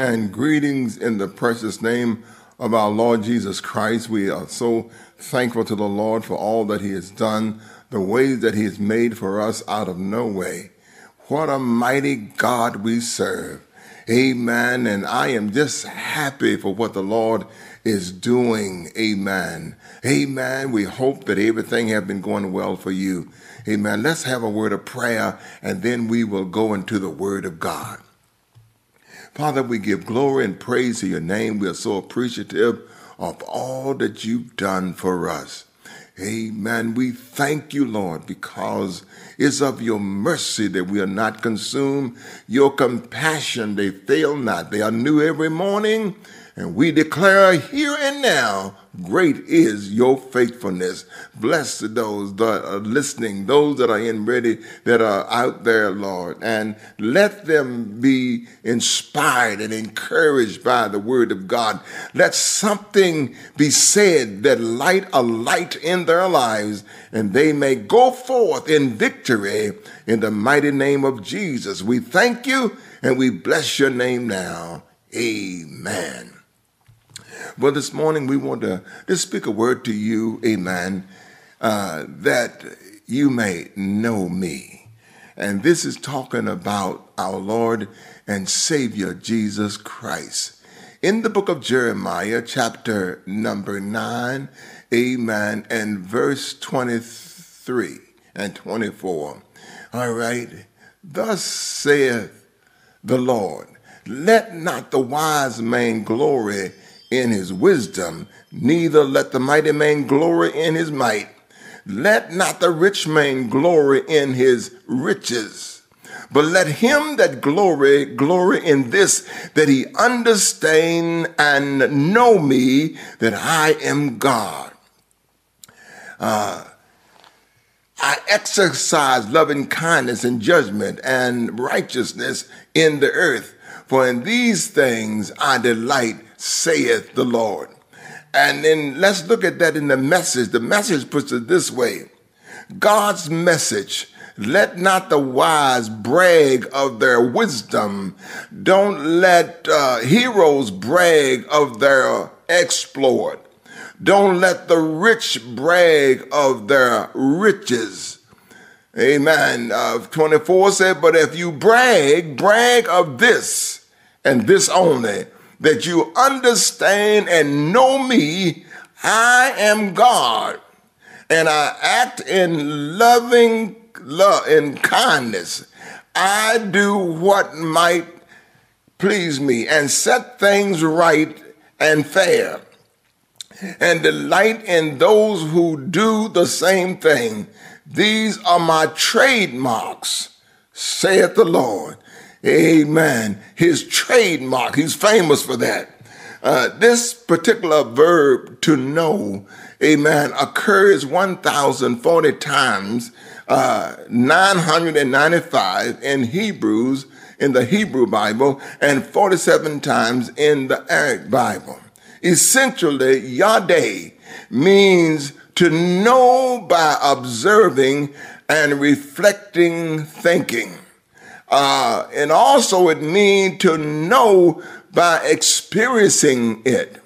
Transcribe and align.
and 0.00 0.32
greetings 0.32 0.96
in 0.96 1.18
the 1.18 1.26
precious 1.26 1.82
name 1.82 2.22
of 2.60 2.72
our 2.72 2.88
Lord 2.88 3.24
Jesus 3.24 3.60
Christ. 3.60 4.08
We 4.08 4.30
are 4.30 4.46
so 4.46 4.88
thankful 5.18 5.64
to 5.64 5.74
the 5.74 5.88
Lord 5.88 6.24
for 6.24 6.36
all 6.36 6.64
that 6.66 6.80
He 6.80 6.92
has 6.92 7.10
done, 7.10 7.60
the 7.90 8.00
ways 8.00 8.38
that 8.38 8.54
He 8.54 8.62
has 8.62 8.78
made 8.78 9.18
for 9.18 9.40
us 9.40 9.66
out 9.66 9.88
of 9.88 9.98
no 9.98 10.24
way. 10.24 10.70
What 11.26 11.50
a 11.50 11.58
mighty 11.58 12.14
God 12.14 12.76
we 12.76 13.00
serve. 13.00 13.66
Amen. 14.08 14.86
And 14.86 15.04
I 15.04 15.30
am 15.30 15.50
just 15.50 15.84
happy 15.84 16.56
for 16.56 16.72
what 16.72 16.92
the 16.92 17.02
Lord 17.02 17.44
is 17.82 18.12
doing. 18.12 18.92
Amen. 18.96 19.74
Amen. 20.06 20.70
We 20.70 20.84
hope 20.84 21.24
that 21.24 21.40
everything 21.40 21.88
has 21.88 22.04
been 22.04 22.20
going 22.20 22.52
well 22.52 22.76
for 22.76 22.92
you. 22.92 23.32
Amen. 23.66 24.04
Let's 24.04 24.22
have 24.22 24.44
a 24.44 24.48
word 24.48 24.72
of 24.72 24.84
prayer 24.84 25.40
and 25.60 25.82
then 25.82 26.06
we 26.06 26.22
will 26.22 26.44
go 26.44 26.72
into 26.72 27.00
the 27.00 27.10
word 27.10 27.44
of 27.44 27.58
God. 27.58 27.98
Father, 29.38 29.62
we 29.62 29.78
give 29.78 30.04
glory 30.04 30.44
and 30.44 30.58
praise 30.58 30.98
to 30.98 31.06
your 31.06 31.20
name. 31.20 31.60
We 31.60 31.68
are 31.68 31.74
so 31.74 31.96
appreciative 31.96 32.80
of 33.20 33.40
all 33.42 33.94
that 33.94 34.24
you've 34.24 34.56
done 34.56 34.94
for 34.94 35.28
us. 35.28 35.64
Amen. 36.20 36.96
We 36.96 37.12
thank 37.12 37.72
you, 37.72 37.86
Lord, 37.86 38.26
because 38.26 39.06
it's 39.38 39.60
of 39.60 39.80
your 39.80 40.00
mercy 40.00 40.66
that 40.66 40.88
we 40.88 41.00
are 41.00 41.06
not 41.06 41.40
consumed. 41.40 42.16
Your 42.48 42.72
compassion, 42.72 43.76
they 43.76 43.90
fail 43.90 44.36
not. 44.36 44.72
They 44.72 44.82
are 44.82 44.90
new 44.90 45.22
every 45.22 45.50
morning. 45.50 46.16
And 46.58 46.74
we 46.74 46.90
declare 46.90 47.52
here 47.52 47.96
and 48.00 48.20
now, 48.20 48.74
great 49.04 49.36
is 49.46 49.94
your 49.94 50.18
faithfulness. 50.18 51.04
Bless 51.36 51.78
those 51.78 52.34
that 52.34 52.64
are 52.64 52.78
listening, 52.78 53.46
those 53.46 53.78
that 53.78 53.90
are 53.90 54.00
in 54.00 54.26
ready, 54.26 54.58
that 54.82 55.00
are 55.00 55.24
out 55.30 55.62
there, 55.62 55.92
Lord, 55.92 56.38
and 56.42 56.74
let 56.98 57.46
them 57.46 58.00
be 58.00 58.48
inspired 58.64 59.60
and 59.60 59.72
encouraged 59.72 60.64
by 60.64 60.88
the 60.88 60.98
word 60.98 61.30
of 61.30 61.46
God. 61.46 61.78
Let 62.12 62.34
something 62.34 63.36
be 63.56 63.70
said 63.70 64.42
that 64.42 64.58
light 64.58 65.06
a 65.12 65.22
light 65.22 65.76
in 65.76 66.06
their 66.06 66.28
lives 66.28 66.82
and 67.12 67.34
they 67.34 67.52
may 67.52 67.76
go 67.76 68.10
forth 68.10 68.68
in 68.68 68.94
victory 68.94 69.70
in 70.08 70.18
the 70.18 70.32
mighty 70.32 70.72
name 70.72 71.04
of 71.04 71.22
Jesus. 71.22 71.84
We 71.84 72.00
thank 72.00 72.48
you 72.48 72.76
and 73.00 73.16
we 73.16 73.30
bless 73.30 73.78
your 73.78 73.90
name 73.90 74.26
now. 74.26 74.82
Amen. 75.14 76.37
Well, 77.58 77.72
this 77.72 77.92
morning 77.92 78.26
we 78.26 78.36
want 78.36 78.62
to 78.62 78.82
just 79.06 79.22
speak 79.22 79.46
a 79.46 79.50
word 79.50 79.84
to 79.84 79.92
you, 79.92 80.40
amen, 80.44 81.06
uh, 81.60 82.04
that 82.08 82.64
you 83.06 83.30
may 83.30 83.70
know 83.76 84.28
me. 84.28 84.88
And 85.36 85.62
this 85.62 85.84
is 85.84 85.96
talking 85.96 86.48
about 86.48 87.10
our 87.16 87.36
Lord 87.36 87.88
and 88.26 88.48
Savior 88.48 89.14
Jesus 89.14 89.76
Christ. 89.76 90.56
In 91.00 91.22
the 91.22 91.30
book 91.30 91.48
of 91.48 91.60
Jeremiah, 91.60 92.42
chapter 92.44 93.22
number 93.24 93.80
9, 93.80 94.48
amen, 94.92 95.66
and 95.70 95.98
verse 96.00 96.58
23 96.58 97.98
and 98.34 98.54
24. 98.54 99.42
All 99.92 100.12
right. 100.12 100.66
Thus 101.04 101.42
saith 101.42 102.46
the 103.02 103.18
Lord, 103.18 103.68
let 104.06 104.54
not 104.54 104.90
the 104.90 104.98
wise 104.98 105.62
man 105.62 106.02
glory 106.02 106.72
in 107.10 107.30
his 107.30 107.52
wisdom, 107.52 108.28
neither 108.52 109.04
let 109.04 109.32
the 109.32 109.40
mighty 109.40 109.72
man 109.72 110.06
glory 110.06 110.52
in 110.52 110.74
his 110.74 110.90
might. 110.90 111.28
Let 111.86 112.32
not 112.32 112.60
the 112.60 112.70
rich 112.70 113.08
man 113.08 113.48
glory 113.48 114.02
in 114.06 114.34
his 114.34 114.74
riches, 114.86 115.82
but 116.30 116.44
let 116.44 116.66
him 116.66 117.16
that 117.16 117.40
glory 117.40 118.04
glory 118.04 118.64
in 118.64 118.90
this, 118.90 119.28
that 119.54 119.68
he 119.68 119.86
understand 119.98 121.32
and 121.38 122.12
know 122.12 122.38
me, 122.38 122.98
that 123.20 123.32
I 123.32 123.70
am 123.82 124.18
God. 124.18 124.72
Uh, 126.20 126.64
I 128.00 128.18
exercise 128.28 129.28
loving 129.28 129.66
kindness 129.66 130.24
and 130.24 130.40
judgment 130.40 131.00
and 131.02 131.58
righteousness 131.58 132.48
in 132.74 133.00
the 133.00 133.10
earth. 133.10 133.54
For 133.86 134.06
in 134.06 134.22
these 134.22 134.68
things 134.68 135.32
I 135.38 135.58
delight, 135.58 136.16
saith 136.38 137.14
the 137.14 137.24
Lord. 137.24 137.68
And 138.32 138.64
then 138.64 139.00
let's 139.00 139.26
look 139.26 139.44
at 139.44 139.58
that 139.58 139.76
in 139.76 139.88
the 139.88 139.96
message. 139.96 140.50
The 140.50 140.60
message 140.60 141.10
puts 141.10 141.32
it 141.32 141.48
this 141.48 141.70
way 141.70 142.10
God's 142.78 143.28
message. 143.28 144.08
Let 144.36 144.78
not 144.78 145.10
the 145.10 145.18
wise 145.18 145.88
brag 145.88 146.68
of 146.72 147.00
their 147.00 147.20
wisdom. 147.20 148.14
Don't 148.62 149.20
let 149.20 149.66
uh, 149.68 149.98
heroes 149.98 150.70
brag 150.70 151.44
of 151.50 151.80
their 151.80 152.30
exploit. 152.48 153.44
Don't 154.00 154.40
let 154.40 154.68
the 154.68 154.78
rich 154.78 155.40
brag 155.56 156.28
of 156.30 156.68
their 156.68 157.10
riches. 157.14 158.20
Amen. 158.96 159.72
Uh, 159.74 159.98
24 160.06 160.70
said, 160.70 161.00
But 161.00 161.16
if 161.16 161.36
you 161.36 161.50
brag, 161.50 162.36
brag 162.36 162.88
of 162.88 163.18
this 163.18 163.86
and 164.24 164.46
this 164.46 164.68
only 164.68 165.26
that 165.60 165.86
you 165.86 166.12
understand 166.16 167.28
and 167.28 167.72
know 167.72 167.98
me, 167.98 168.64
I 169.02 169.54
am 169.56 169.94
God, 169.94 170.60
and 171.28 171.48
I 171.48 171.76
act 171.80 172.20
in 172.20 172.98
loving 172.98 173.76
love 174.00 174.46
and 174.46 174.80
kindness. 174.82 175.66
I 176.14 176.58
do 176.58 176.96
what 176.96 177.54
might 177.54 178.06
please 178.98 179.40
me 179.40 179.68
and 179.68 179.90
set 179.90 180.40
things 180.40 180.82
right 180.82 181.42
and 181.78 182.06
fair, 182.06 182.60
and 183.80 184.02
delight 184.02 184.64
in 184.64 184.98
those 184.98 185.42
who 185.50 185.86
do 185.86 186.28
the 186.28 186.46
same 186.46 186.96
thing. 186.98 187.46
These 187.86 188.42
are 188.44 188.58
my 188.58 188.86
trademarks, 188.86 190.36
saith 190.72 191.34
the 191.34 191.44
Lord. 191.44 191.96
Amen. 192.46 193.40
His 193.54 193.86
trademark, 193.86 194.76
he's 194.76 194.94
famous 194.94 195.42
for 195.42 195.56
that. 195.56 195.90
Uh, 196.42 196.68
this 196.78 197.12
particular 197.14 197.82
verb 197.82 198.60
to 198.60 198.76
know, 198.76 199.44
amen, 199.82 200.32
occurs 200.40 201.04
1,040 201.04 202.32
times, 202.34 203.10
uh, 203.48 203.96
995 204.08 206.00
in 206.02 206.24
Hebrews, 206.24 207.06
in 207.40 207.52
the 207.52 207.64
Hebrew 207.64 208.06
Bible, 208.06 208.60
and 208.80 209.04
47 209.04 209.80
times 209.80 210.30
in 210.36 210.68
the 210.68 210.84
Aramaic 210.88 211.30
Bible. 211.30 211.80
Essentially, 212.22 213.18
Yada 213.18 214.10
means 214.50 215.32
to 215.56 215.70
know 215.70 216.64
by 216.68 216.96
observing 217.02 218.14
and 218.48 218.80
reflecting 218.80 220.04
thinking. 220.04 220.72
Uh, 221.50 222.06
and 222.12 222.30
also 222.30 222.88
it 222.88 223.02
means 223.02 223.58
to 223.58 223.78
know 223.78 224.62
by 224.92 225.18
experiencing 225.24 226.62
it. 226.64 227.00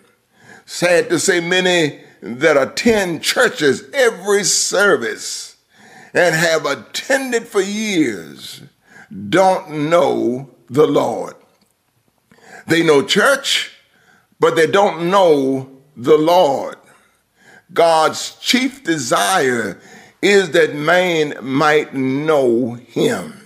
Sad 0.66 1.08
to 1.10 1.18
say, 1.18 1.40
many 1.40 2.00
that 2.20 2.56
attend 2.56 3.22
churches 3.22 3.84
every 3.92 4.44
service 4.44 5.56
and 6.14 6.34
have 6.34 6.66
attended 6.66 7.46
for 7.46 7.60
years 7.60 8.62
don't 9.28 9.88
know 9.90 10.50
the 10.70 10.86
Lord. 10.86 11.34
They 12.66 12.82
know 12.82 13.02
church, 13.02 13.72
but 14.40 14.56
they 14.56 14.66
don't 14.66 15.10
know 15.10 15.70
the 15.96 16.16
Lord. 16.16 16.76
God's 17.72 18.36
chief 18.40 18.84
desire 18.84 19.80
is 20.20 20.50
that 20.50 20.74
man 20.74 21.34
might 21.42 21.94
know 21.94 22.74
him. 22.74 23.41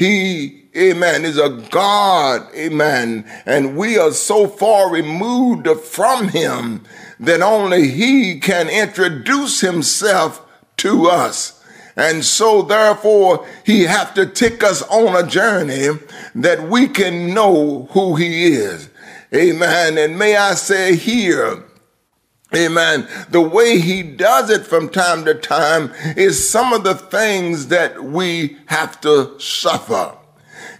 He, 0.00 0.62
amen, 0.74 1.26
is 1.26 1.36
a 1.36 1.50
God, 1.70 2.48
amen. 2.54 3.30
And 3.44 3.76
we 3.76 3.98
are 3.98 4.12
so 4.12 4.48
far 4.48 4.90
removed 4.90 5.68
from 5.78 6.28
him 6.28 6.84
that 7.18 7.42
only 7.42 7.90
he 7.90 8.40
can 8.40 8.70
introduce 8.70 9.60
himself 9.60 10.40
to 10.78 11.06
us. 11.08 11.62
And 11.96 12.24
so 12.24 12.62
therefore 12.62 13.46
he 13.66 13.82
have 13.82 14.14
to 14.14 14.24
take 14.24 14.64
us 14.64 14.80
on 14.84 15.22
a 15.22 15.28
journey 15.28 15.88
that 16.34 16.66
we 16.70 16.88
can 16.88 17.34
know 17.34 17.86
who 17.90 18.16
he 18.16 18.54
is. 18.54 18.88
Amen. 19.34 19.98
And 19.98 20.18
may 20.18 20.34
I 20.34 20.54
say 20.54 20.96
here, 20.96 21.62
Amen. 22.54 23.06
The 23.28 23.40
way 23.40 23.78
he 23.78 24.02
does 24.02 24.50
it 24.50 24.66
from 24.66 24.88
time 24.88 25.24
to 25.24 25.34
time 25.34 25.92
is 26.16 26.48
some 26.48 26.72
of 26.72 26.82
the 26.82 26.96
things 26.96 27.68
that 27.68 28.02
we 28.02 28.56
have 28.66 29.00
to 29.02 29.38
suffer. 29.38 30.16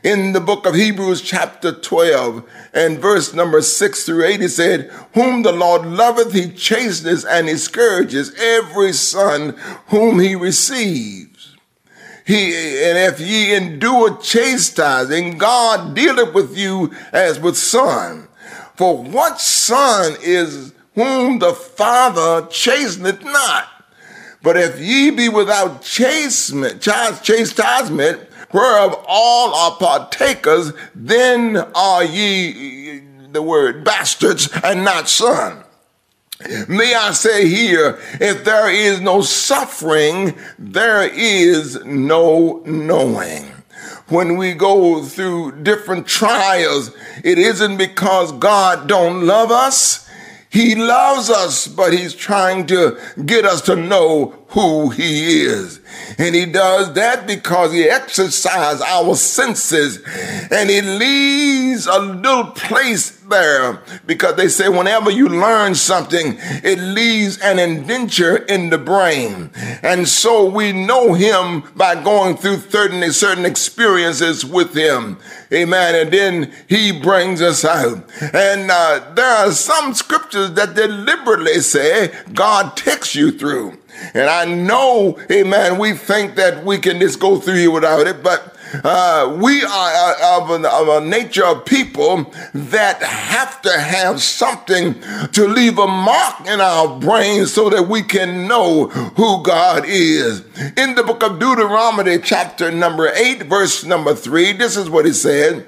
In 0.03 0.33
the 0.33 0.41
book 0.41 0.67
of 0.67 0.75
Hebrews, 0.75 1.23
chapter 1.23 1.73
12, 1.73 2.43
and 2.73 2.99
verse 2.99 3.35
number 3.35 3.63
6 3.63 4.05
through 4.05 4.25
8, 4.25 4.41
he 4.41 4.49
said, 4.49 4.91
Whom 5.15 5.43
the 5.43 5.53
Lord 5.53 5.85
loveth, 5.85 6.33
he 6.33 6.51
chasteneth 6.51 7.25
and 7.29 7.49
he 7.49 7.57
scourges 7.57 8.35
every 8.35 8.93
son 8.93 9.51
whom 9.89 10.19
he 10.19 10.35
receives. 10.35 11.57
he 12.25 12.47
and 12.83 12.99
if 12.99 13.21
ye 13.21 13.55
endure 13.55 14.17
chastising, 14.17 15.39
God 15.39 15.95
dealeth 15.95 16.33
with 16.35 16.57
you 16.57 16.93
as 17.13 17.39
with 17.39 17.57
son. 17.57 18.29
For 18.77 18.97
what 18.97 19.41
son 19.41 20.17
is 20.23 20.73
whom 20.95 21.39
the 21.39 21.53
Father 21.53 22.47
chasteneth 22.49 23.23
not? 23.23 23.69
But 24.43 24.57
if 24.57 24.81
ye 24.81 25.11
be 25.11 25.29
without 25.29 25.83
chastisement, 25.83 26.81
whereof 28.53 29.05
all 29.07 29.55
are 29.55 29.77
partakers, 29.77 30.73
then 30.95 31.57
are 31.75 32.05
ye 32.05 33.03
the 33.33 33.43
word 33.43 33.85
bastards 33.85 34.49
and 34.65 34.83
not 34.85 35.09
son. 35.09 35.63
May 36.69 36.95
I 36.95 37.13
say 37.13 37.47
here, 37.47 37.99
if 38.15 38.45
there 38.45 38.71
is 38.71 39.01
no 39.01 39.21
suffering, 39.21 40.39
there 40.59 41.07
is 41.07 41.85
no 41.85 42.63
knowing. 42.65 43.45
When 44.09 44.39
we 44.39 44.55
go 44.55 45.03
through 45.05 45.63
different 45.63 46.07
trials, 46.07 46.93
it 47.23 47.39
isn't 47.39 47.77
because 47.77 48.33
God 48.33 48.89
don't 48.89 49.27
love 49.27 49.51
us. 49.51 50.09
He 50.51 50.75
loves 50.75 51.31
us, 51.31 51.69
but 51.69 51.93
he's 51.93 52.13
trying 52.13 52.67
to 52.67 52.99
get 53.25 53.45
us 53.45 53.61
to 53.63 53.77
know 53.77 54.45
who 54.49 54.91
he 54.91 55.43
is. 55.43 55.80
And 56.19 56.35
he 56.35 56.47
does 56.47 56.93
that 56.95 57.27
because 57.27 57.73
he 57.73 57.85
exercises 57.85 58.83
our 58.83 59.15
senses 59.15 60.01
and 60.51 60.69
he 60.69 60.81
leaves 60.83 61.87
a 61.87 61.99
little 61.99 62.53
place 62.53 63.21
there 63.31 63.81
because 64.07 64.37
they 64.37 64.49
say 64.49 64.69
whenever 64.69 65.11
you 65.11 65.29
learn 65.29 65.75
something, 65.75 66.37
it 66.63 66.79
leaves 66.79 67.39
an 67.39 67.59
indenture 67.59 68.37
in 68.37 68.69
the 68.69 68.79
brain. 68.79 69.51
And 69.83 70.07
so 70.07 70.45
we 70.45 70.73
know 70.73 71.15
him 71.15 71.63
by 71.75 72.03
going 72.03 72.37
through 72.37 72.59
certain, 72.59 73.11
certain 73.13 73.47
experiences 73.47 74.45
with 74.45 74.75
him. 74.75 75.19
Amen. 75.53 75.95
And 75.95 76.13
then 76.13 76.53
he 76.69 76.93
brings 76.93 77.41
us 77.41 77.65
out. 77.65 78.05
And 78.35 78.71
uh, 78.71 79.13
there 79.15 79.47
are 79.47 79.53
some 79.53 79.95
scriptures 79.95 80.53
that 80.53 80.75
deliberately 80.75 81.61
say 81.61 82.13
God 82.35 82.77
takes 82.77 83.15
you 83.15 83.33
through. 83.33 83.80
And 84.15 84.29
I 84.29 84.45
know, 84.45 85.19
amen, 85.31 85.79
we 85.79 85.93
think 85.93 86.37
that 86.37 86.65
we 86.65 86.79
can 86.79 87.01
just 87.01 87.21
go 87.21 87.39
through 87.39 87.57
here 87.57 87.71
without 87.71 88.07
it, 88.07 88.23
but 88.23 88.57
uh, 88.85 89.37
we 89.41 89.63
are 89.63 89.93
uh, 89.93 90.41
of, 90.41 90.65
of 90.65 91.03
a 91.03 91.07
nature 91.07 91.45
of 91.45 91.65
people 91.65 92.25
that 92.55 93.03
have 93.03 93.61
to 93.63 93.73
have 93.79 94.23
something 94.23 94.95
to 95.33 95.49
leave 95.49 95.79
a 95.79 95.87
mark 95.87 96.47
in 96.47 96.61
our 96.61 96.99
brains 97.01 97.53
so 97.53 97.69
that 97.69 97.89
we 97.89 98.03
can 98.03 98.47
know 98.47 98.87
who 98.89 99.43
God 99.43 99.85
is. 99.87 100.45
In 100.77 100.95
the 100.95 101.03
book 101.03 101.23
of 101.23 101.39
Deuteronomy, 101.41 102.19
chapter 102.19 102.71
number 102.71 103.09
8, 103.13 103.45
verse 103.45 103.85
number 103.85 104.15
3, 104.15 104.53
this 104.53 104.77
is 104.77 104.89
what 104.89 105.05
he 105.05 105.13
said. 105.13 105.67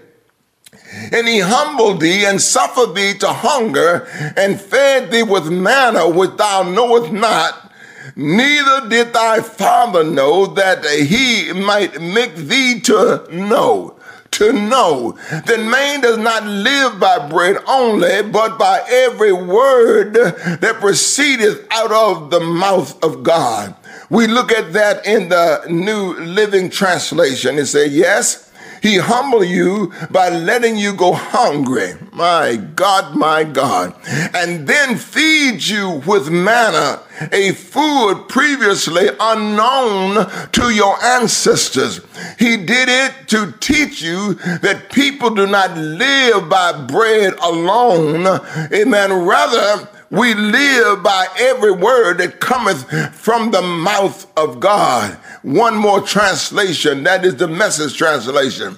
And 1.10 1.26
he 1.26 1.40
humbled 1.40 2.00
thee 2.00 2.24
and 2.24 2.40
suffered 2.40 2.94
thee 2.94 3.14
to 3.14 3.28
hunger 3.28 4.06
and 4.36 4.60
fed 4.60 5.10
thee 5.10 5.22
with 5.22 5.50
manna 5.50 6.08
which 6.08 6.36
thou 6.36 6.62
knowest 6.62 7.12
not 7.12 7.71
Neither 8.16 8.88
did 8.88 9.12
thy 9.12 9.40
father 9.40 10.04
know 10.04 10.46
that 10.46 10.84
he 10.84 11.52
might 11.52 12.00
make 12.00 12.34
thee 12.34 12.80
to 12.80 13.26
know. 13.30 13.98
To 14.32 14.52
know 14.52 15.12
that 15.30 15.60
man 15.60 16.00
does 16.00 16.16
not 16.16 16.46
live 16.46 16.98
by 16.98 17.28
bread 17.28 17.58
only, 17.68 18.22
but 18.22 18.58
by 18.58 18.82
every 18.88 19.32
word 19.32 20.14
that 20.14 20.78
proceedeth 20.80 21.66
out 21.70 21.92
of 21.92 22.30
the 22.30 22.40
mouth 22.40 23.02
of 23.04 23.22
God. 23.22 23.76
We 24.08 24.26
look 24.26 24.50
at 24.50 24.72
that 24.72 25.06
in 25.06 25.28
the 25.28 25.64
New 25.68 26.14
Living 26.18 26.70
Translation 26.70 27.58
and 27.58 27.68
say, 27.68 27.86
Yes, 27.86 28.51
he 28.82 28.98
humble 28.98 29.44
you 29.44 29.92
by 30.10 30.28
letting 30.28 30.76
you 30.76 30.92
go 30.92 31.12
hungry. 31.12 31.94
My 32.12 32.56
God, 32.56 33.16
my 33.16 33.44
God. 33.44 33.94
And 34.34 34.66
then 34.66 34.96
feed 34.96 35.64
you 35.64 36.02
with 36.04 36.30
manna, 36.30 37.00
a 37.30 37.52
food 37.52 38.24
previously 38.28 39.08
unknown 39.20 40.28
to 40.50 40.70
your 40.70 41.00
ancestors. 41.02 42.00
He 42.40 42.56
did 42.56 42.88
it 42.88 43.28
to 43.28 43.52
teach 43.60 44.02
you 44.02 44.34
that 44.34 44.90
people 44.90 45.30
do 45.30 45.46
not 45.46 45.76
live 45.76 46.48
by 46.48 46.72
bread 46.86 47.34
alone. 47.34 48.26
Amen. 48.72 49.12
Rather, 49.12 49.88
we 50.12 50.34
live 50.34 51.02
by 51.02 51.26
every 51.38 51.72
word 51.72 52.18
that 52.18 52.38
cometh 52.38 52.86
from 53.14 53.50
the 53.50 53.62
mouth 53.62 54.30
of 54.36 54.60
God. 54.60 55.14
One 55.40 55.74
more 55.74 56.02
translation, 56.02 57.02
that 57.04 57.24
is 57.24 57.36
the 57.36 57.48
message 57.48 57.96
translation. 57.96 58.76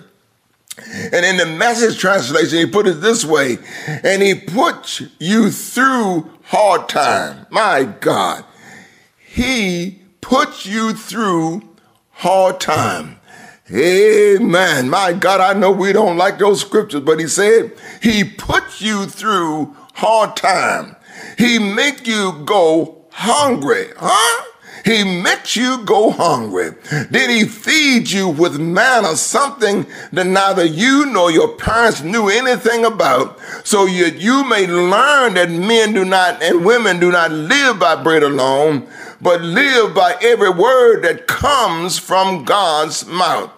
And 0.79 1.27
in 1.27 1.37
the 1.37 1.47
message 1.47 1.99
translation, 1.99 2.59
he 2.59 2.67
put 2.67 2.87
it 2.87 3.01
this 3.01 3.25
way, 3.25 3.59
and 3.87 4.23
he 4.23 4.37
puts 4.37 5.03
you 5.19 5.51
through 5.51 6.31
hard 6.45 6.89
time. 6.89 7.47
My 7.51 7.83
God. 7.83 8.45
He 9.19 10.03
puts 10.21 10.67
you 10.67 10.95
through 10.95 11.63
hard 12.11 12.61
time. 12.61 13.19
Amen. 13.73 14.89
My 14.89 15.13
God, 15.13 15.41
I 15.41 15.59
know 15.59 15.73
we 15.73 15.93
don't 15.93 16.17
like 16.17 16.39
those 16.39 16.61
scriptures, 16.61 17.01
but 17.01 17.19
he 17.19 17.27
said 17.27 17.73
he 18.01 18.23
puts 18.23 18.81
you 18.81 19.07
through 19.07 19.75
hard 19.95 20.37
time. 20.37 20.95
He 21.39 21.59
make 21.59 22.07
you 22.07 22.43
go 22.45 23.05
hungry. 23.11 23.89
Huh? 23.97 24.45
He 24.85 25.03
makes 25.03 25.57
you 25.57 25.83
go 25.85 26.11
hungry. 26.11 26.73
Then 27.11 27.31
he 27.31 27.47
feeds 27.47 28.13
you 28.13 28.29
with 28.29 28.61
manna, 28.61 29.17
something 29.17 29.87
that 30.13 30.27
neither 30.27 30.65
you 30.65 31.07
nor 31.07 31.31
your 31.31 31.57
parents 31.57 32.03
knew 32.03 32.29
anything 32.29 32.85
about. 32.85 33.41
So 33.65 33.87
you, 33.87 34.07
you 34.07 34.45
may 34.45 34.67
learn 34.67 35.35
that 35.35 35.51
men 35.51 35.95
do 35.95 36.05
not 36.05 36.43
and 36.43 36.67
women 36.67 37.01
do 37.01 37.11
not 37.11 37.33
live 37.33 37.79
by 37.79 38.03
bread 38.03 38.23
alone, 38.23 38.87
but 39.23 39.41
live 39.41 39.95
by 39.95 40.17
every 40.21 40.51
word 40.51 41.03
that 41.05 41.27
comes 41.27 41.99
from 41.99 42.45
God's 42.45 43.07
mouth. 43.07 43.51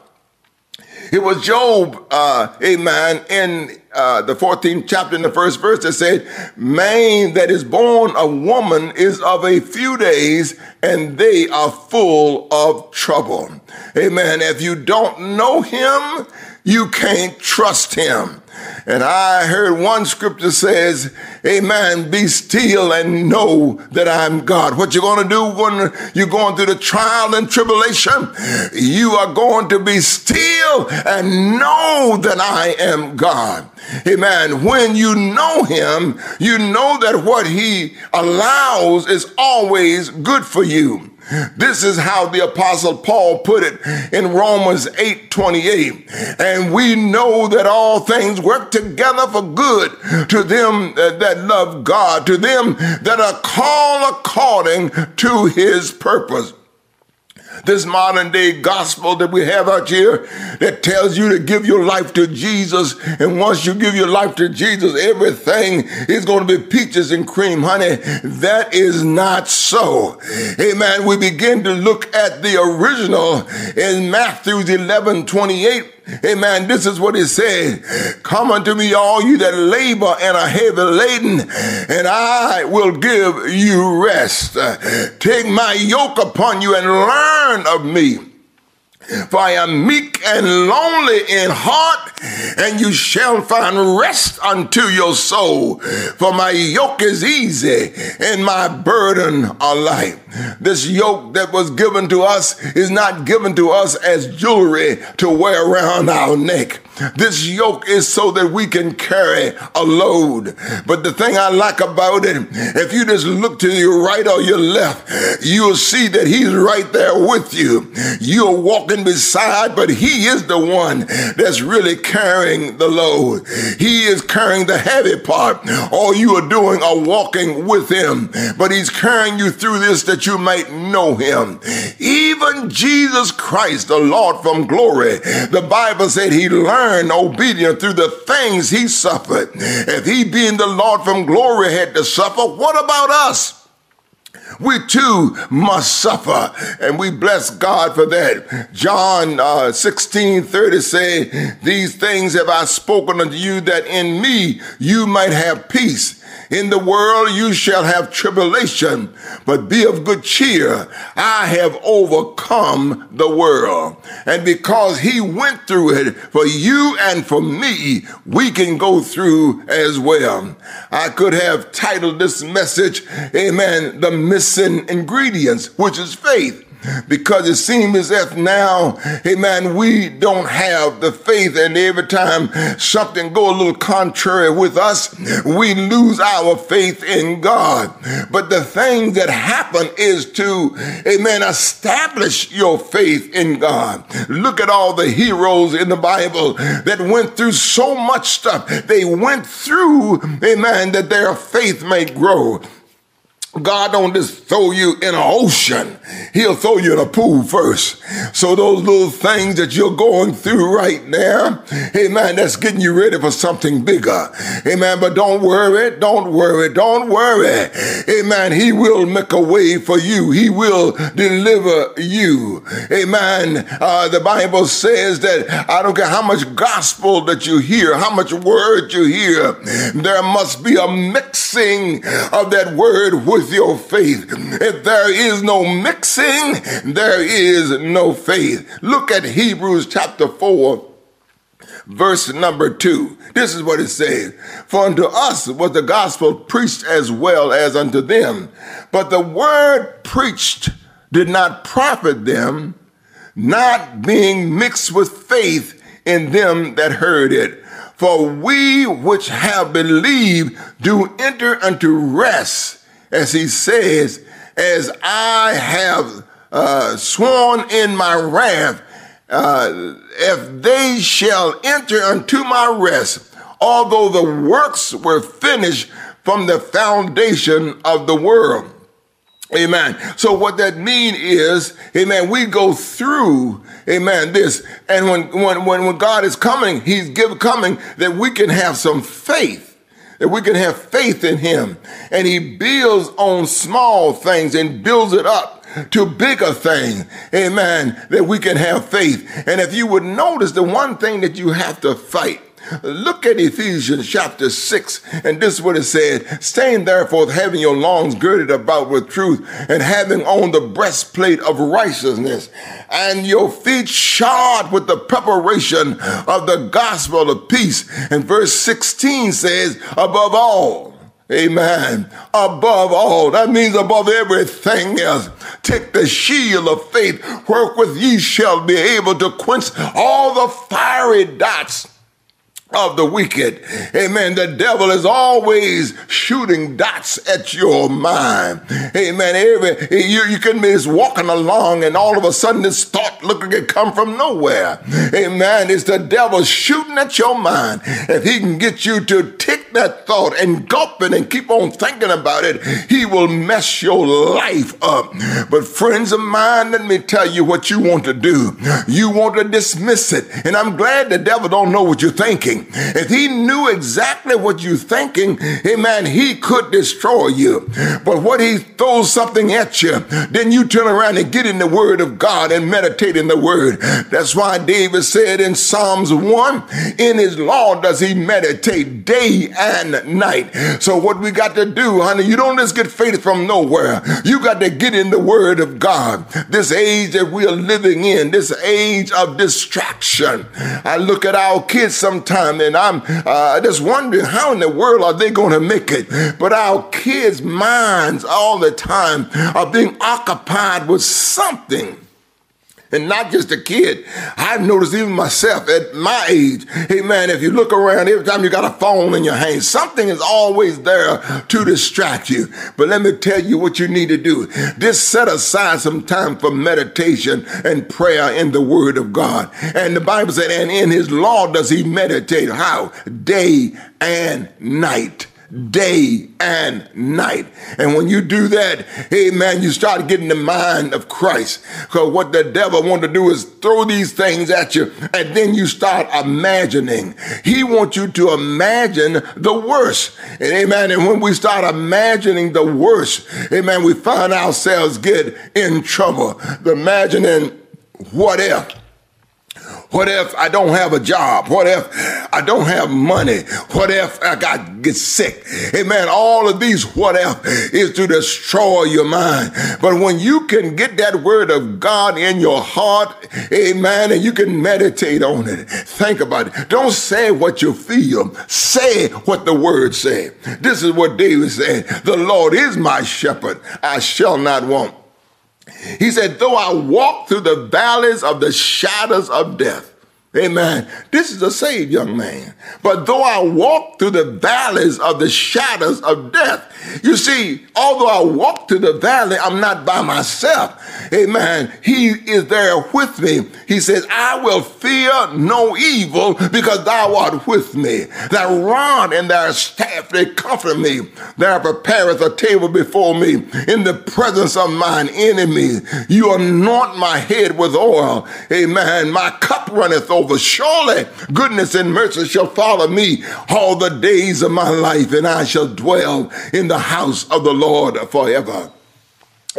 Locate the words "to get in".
384.60-385.10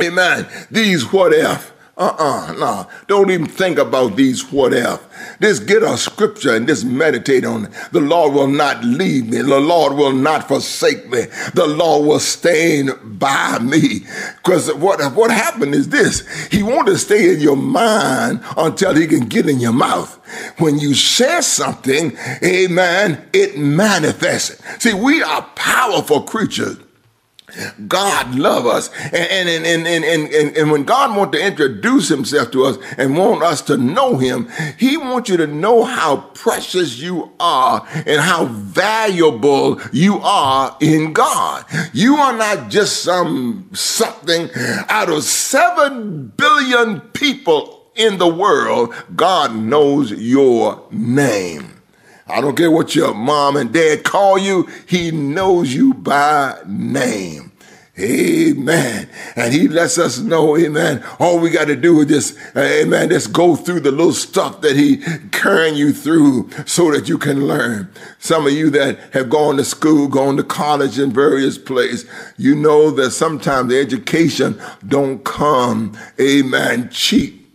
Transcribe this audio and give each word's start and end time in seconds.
Amen. 0.01 0.47
These 0.69 1.11
what 1.11 1.33
if 1.33 1.73
uh-uh, 1.97 2.53
no. 2.59 2.87
Don't 3.07 3.31
even 3.31 3.47
think 3.47 3.79
about 3.79 4.15
these 4.15 4.51
what 4.51 4.71
if. 4.73 5.03
Just 5.41 5.65
get 5.65 5.81
a 5.81 5.97
scripture 5.97 6.55
and 6.55 6.67
just 6.67 6.85
meditate 6.85 7.43
on 7.43 7.65
it. 7.65 7.71
The 7.91 7.99
Lord 7.99 8.33
will 8.33 8.47
not 8.47 8.83
leave 8.83 9.29
me. 9.29 9.41
The 9.41 9.59
Lord 9.59 9.93
will 9.93 10.13
not 10.13 10.47
forsake 10.47 11.09
me. 11.09 11.23
The 11.55 11.65
Lord 11.65 12.05
will 12.05 12.19
stand 12.19 12.91
by 13.19 13.57
me. 13.59 14.05
Because 14.37 14.71
what, 14.75 15.01
what 15.15 15.31
happened 15.31 15.73
is 15.73 15.89
this. 15.89 16.27
He 16.51 16.61
wants 16.61 16.91
to 16.91 16.97
stay 16.99 17.33
in 17.33 17.41
your 17.41 17.57
mind 17.57 18.41
until 18.55 18.93
he 18.93 19.07
can 19.07 19.25
get 19.27 19.49
in 19.49 19.59
your 19.59 19.73
mouth. 19.73 20.15
When 20.59 20.77
you 20.77 20.93
say 20.93 21.41
something, 21.41 22.15
amen, 22.43 23.27
it 23.33 23.57
manifests. 23.57 24.61
See, 24.83 24.93
we 24.93 25.23
are 25.23 25.41
powerful 25.55 26.21
creatures. 26.21 26.77
God 27.87 28.35
love 28.35 28.65
us. 28.65 28.89
And, 29.05 29.47
and, 29.47 29.65
and, 29.65 29.87
and, 29.87 30.03
and, 30.03 30.57
and, 30.57 30.71
when 30.71 30.83
God 30.83 31.15
wants 31.15 31.37
to 31.37 31.45
introduce 31.45 32.09
himself 32.09 32.51
to 32.51 32.65
us 32.65 32.77
and 32.97 33.17
want 33.17 33.41
us 33.41 33.61
to 33.63 33.77
know 33.77 34.17
him, 34.17 34.49
he 34.77 34.97
wants 34.97 35.29
you 35.29 35.37
to 35.37 35.47
know 35.47 35.85
how 35.85 36.17
precious 36.33 36.99
you 36.99 37.31
are 37.39 37.87
and 38.05 38.19
how 38.19 38.45
valuable 38.45 39.79
you 39.93 40.17
are 40.19 40.75
in 40.81 41.13
God. 41.13 41.63
You 41.93 42.17
are 42.17 42.35
not 42.35 42.69
just 42.69 43.01
some 43.01 43.69
something 43.73 44.49
out 44.89 45.09
of 45.09 45.23
seven 45.23 46.33
billion 46.35 46.99
people 46.99 47.91
in 47.95 48.17
the 48.17 48.27
world. 48.27 48.93
God 49.15 49.55
knows 49.55 50.11
your 50.11 50.85
name. 50.91 51.76
I 52.29 52.41
don't 52.41 52.57
care 52.57 52.71
what 52.71 52.95
your 52.95 53.13
mom 53.13 53.55
and 53.55 53.71
dad 53.71 54.03
call 54.03 54.37
you, 54.37 54.67
he 54.87 55.11
knows 55.11 55.73
you 55.73 55.93
by 55.93 56.59
name. 56.65 57.51
Amen. 57.99 59.09
And 59.35 59.51
he 59.51 59.67
lets 59.67 59.97
us 59.97 60.19
know, 60.19 60.55
amen. 60.55 61.03
All 61.19 61.39
we 61.39 61.49
got 61.49 61.65
to 61.65 61.75
do 61.75 61.99
is 62.01 62.05
just, 62.05 62.37
uh, 62.55 62.59
amen, 62.59 63.09
just 63.09 63.33
go 63.33 63.55
through 63.55 63.79
the 63.79 63.91
little 63.91 64.13
stuff 64.13 64.61
that 64.61 64.75
he 64.75 64.97
carrying 65.31 65.75
you 65.75 65.91
through 65.91 66.49
so 66.67 66.91
that 66.91 67.09
you 67.09 67.17
can 67.17 67.47
learn. 67.47 67.91
Some 68.19 68.45
of 68.45 68.53
you 68.53 68.69
that 68.71 68.99
have 69.13 69.31
gone 69.31 69.57
to 69.57 69.65
school, 69.65 70.07
gone 70.07 70.37
to 70.37 70.43
college 70.43 70.99
in 70.99 71.11
various 71.11 71.57
places, 71.57 72.07
you 72.37 72.53
know 72.53 72.91
that 72.91 73.11
sometimes 73.11 73.69
the 73.69 73.79
education 73.79 74.61
don't 74.87 75.23
come, 75.23 75.97
amen, 76.21 76.89
cheap. 76.91 77.46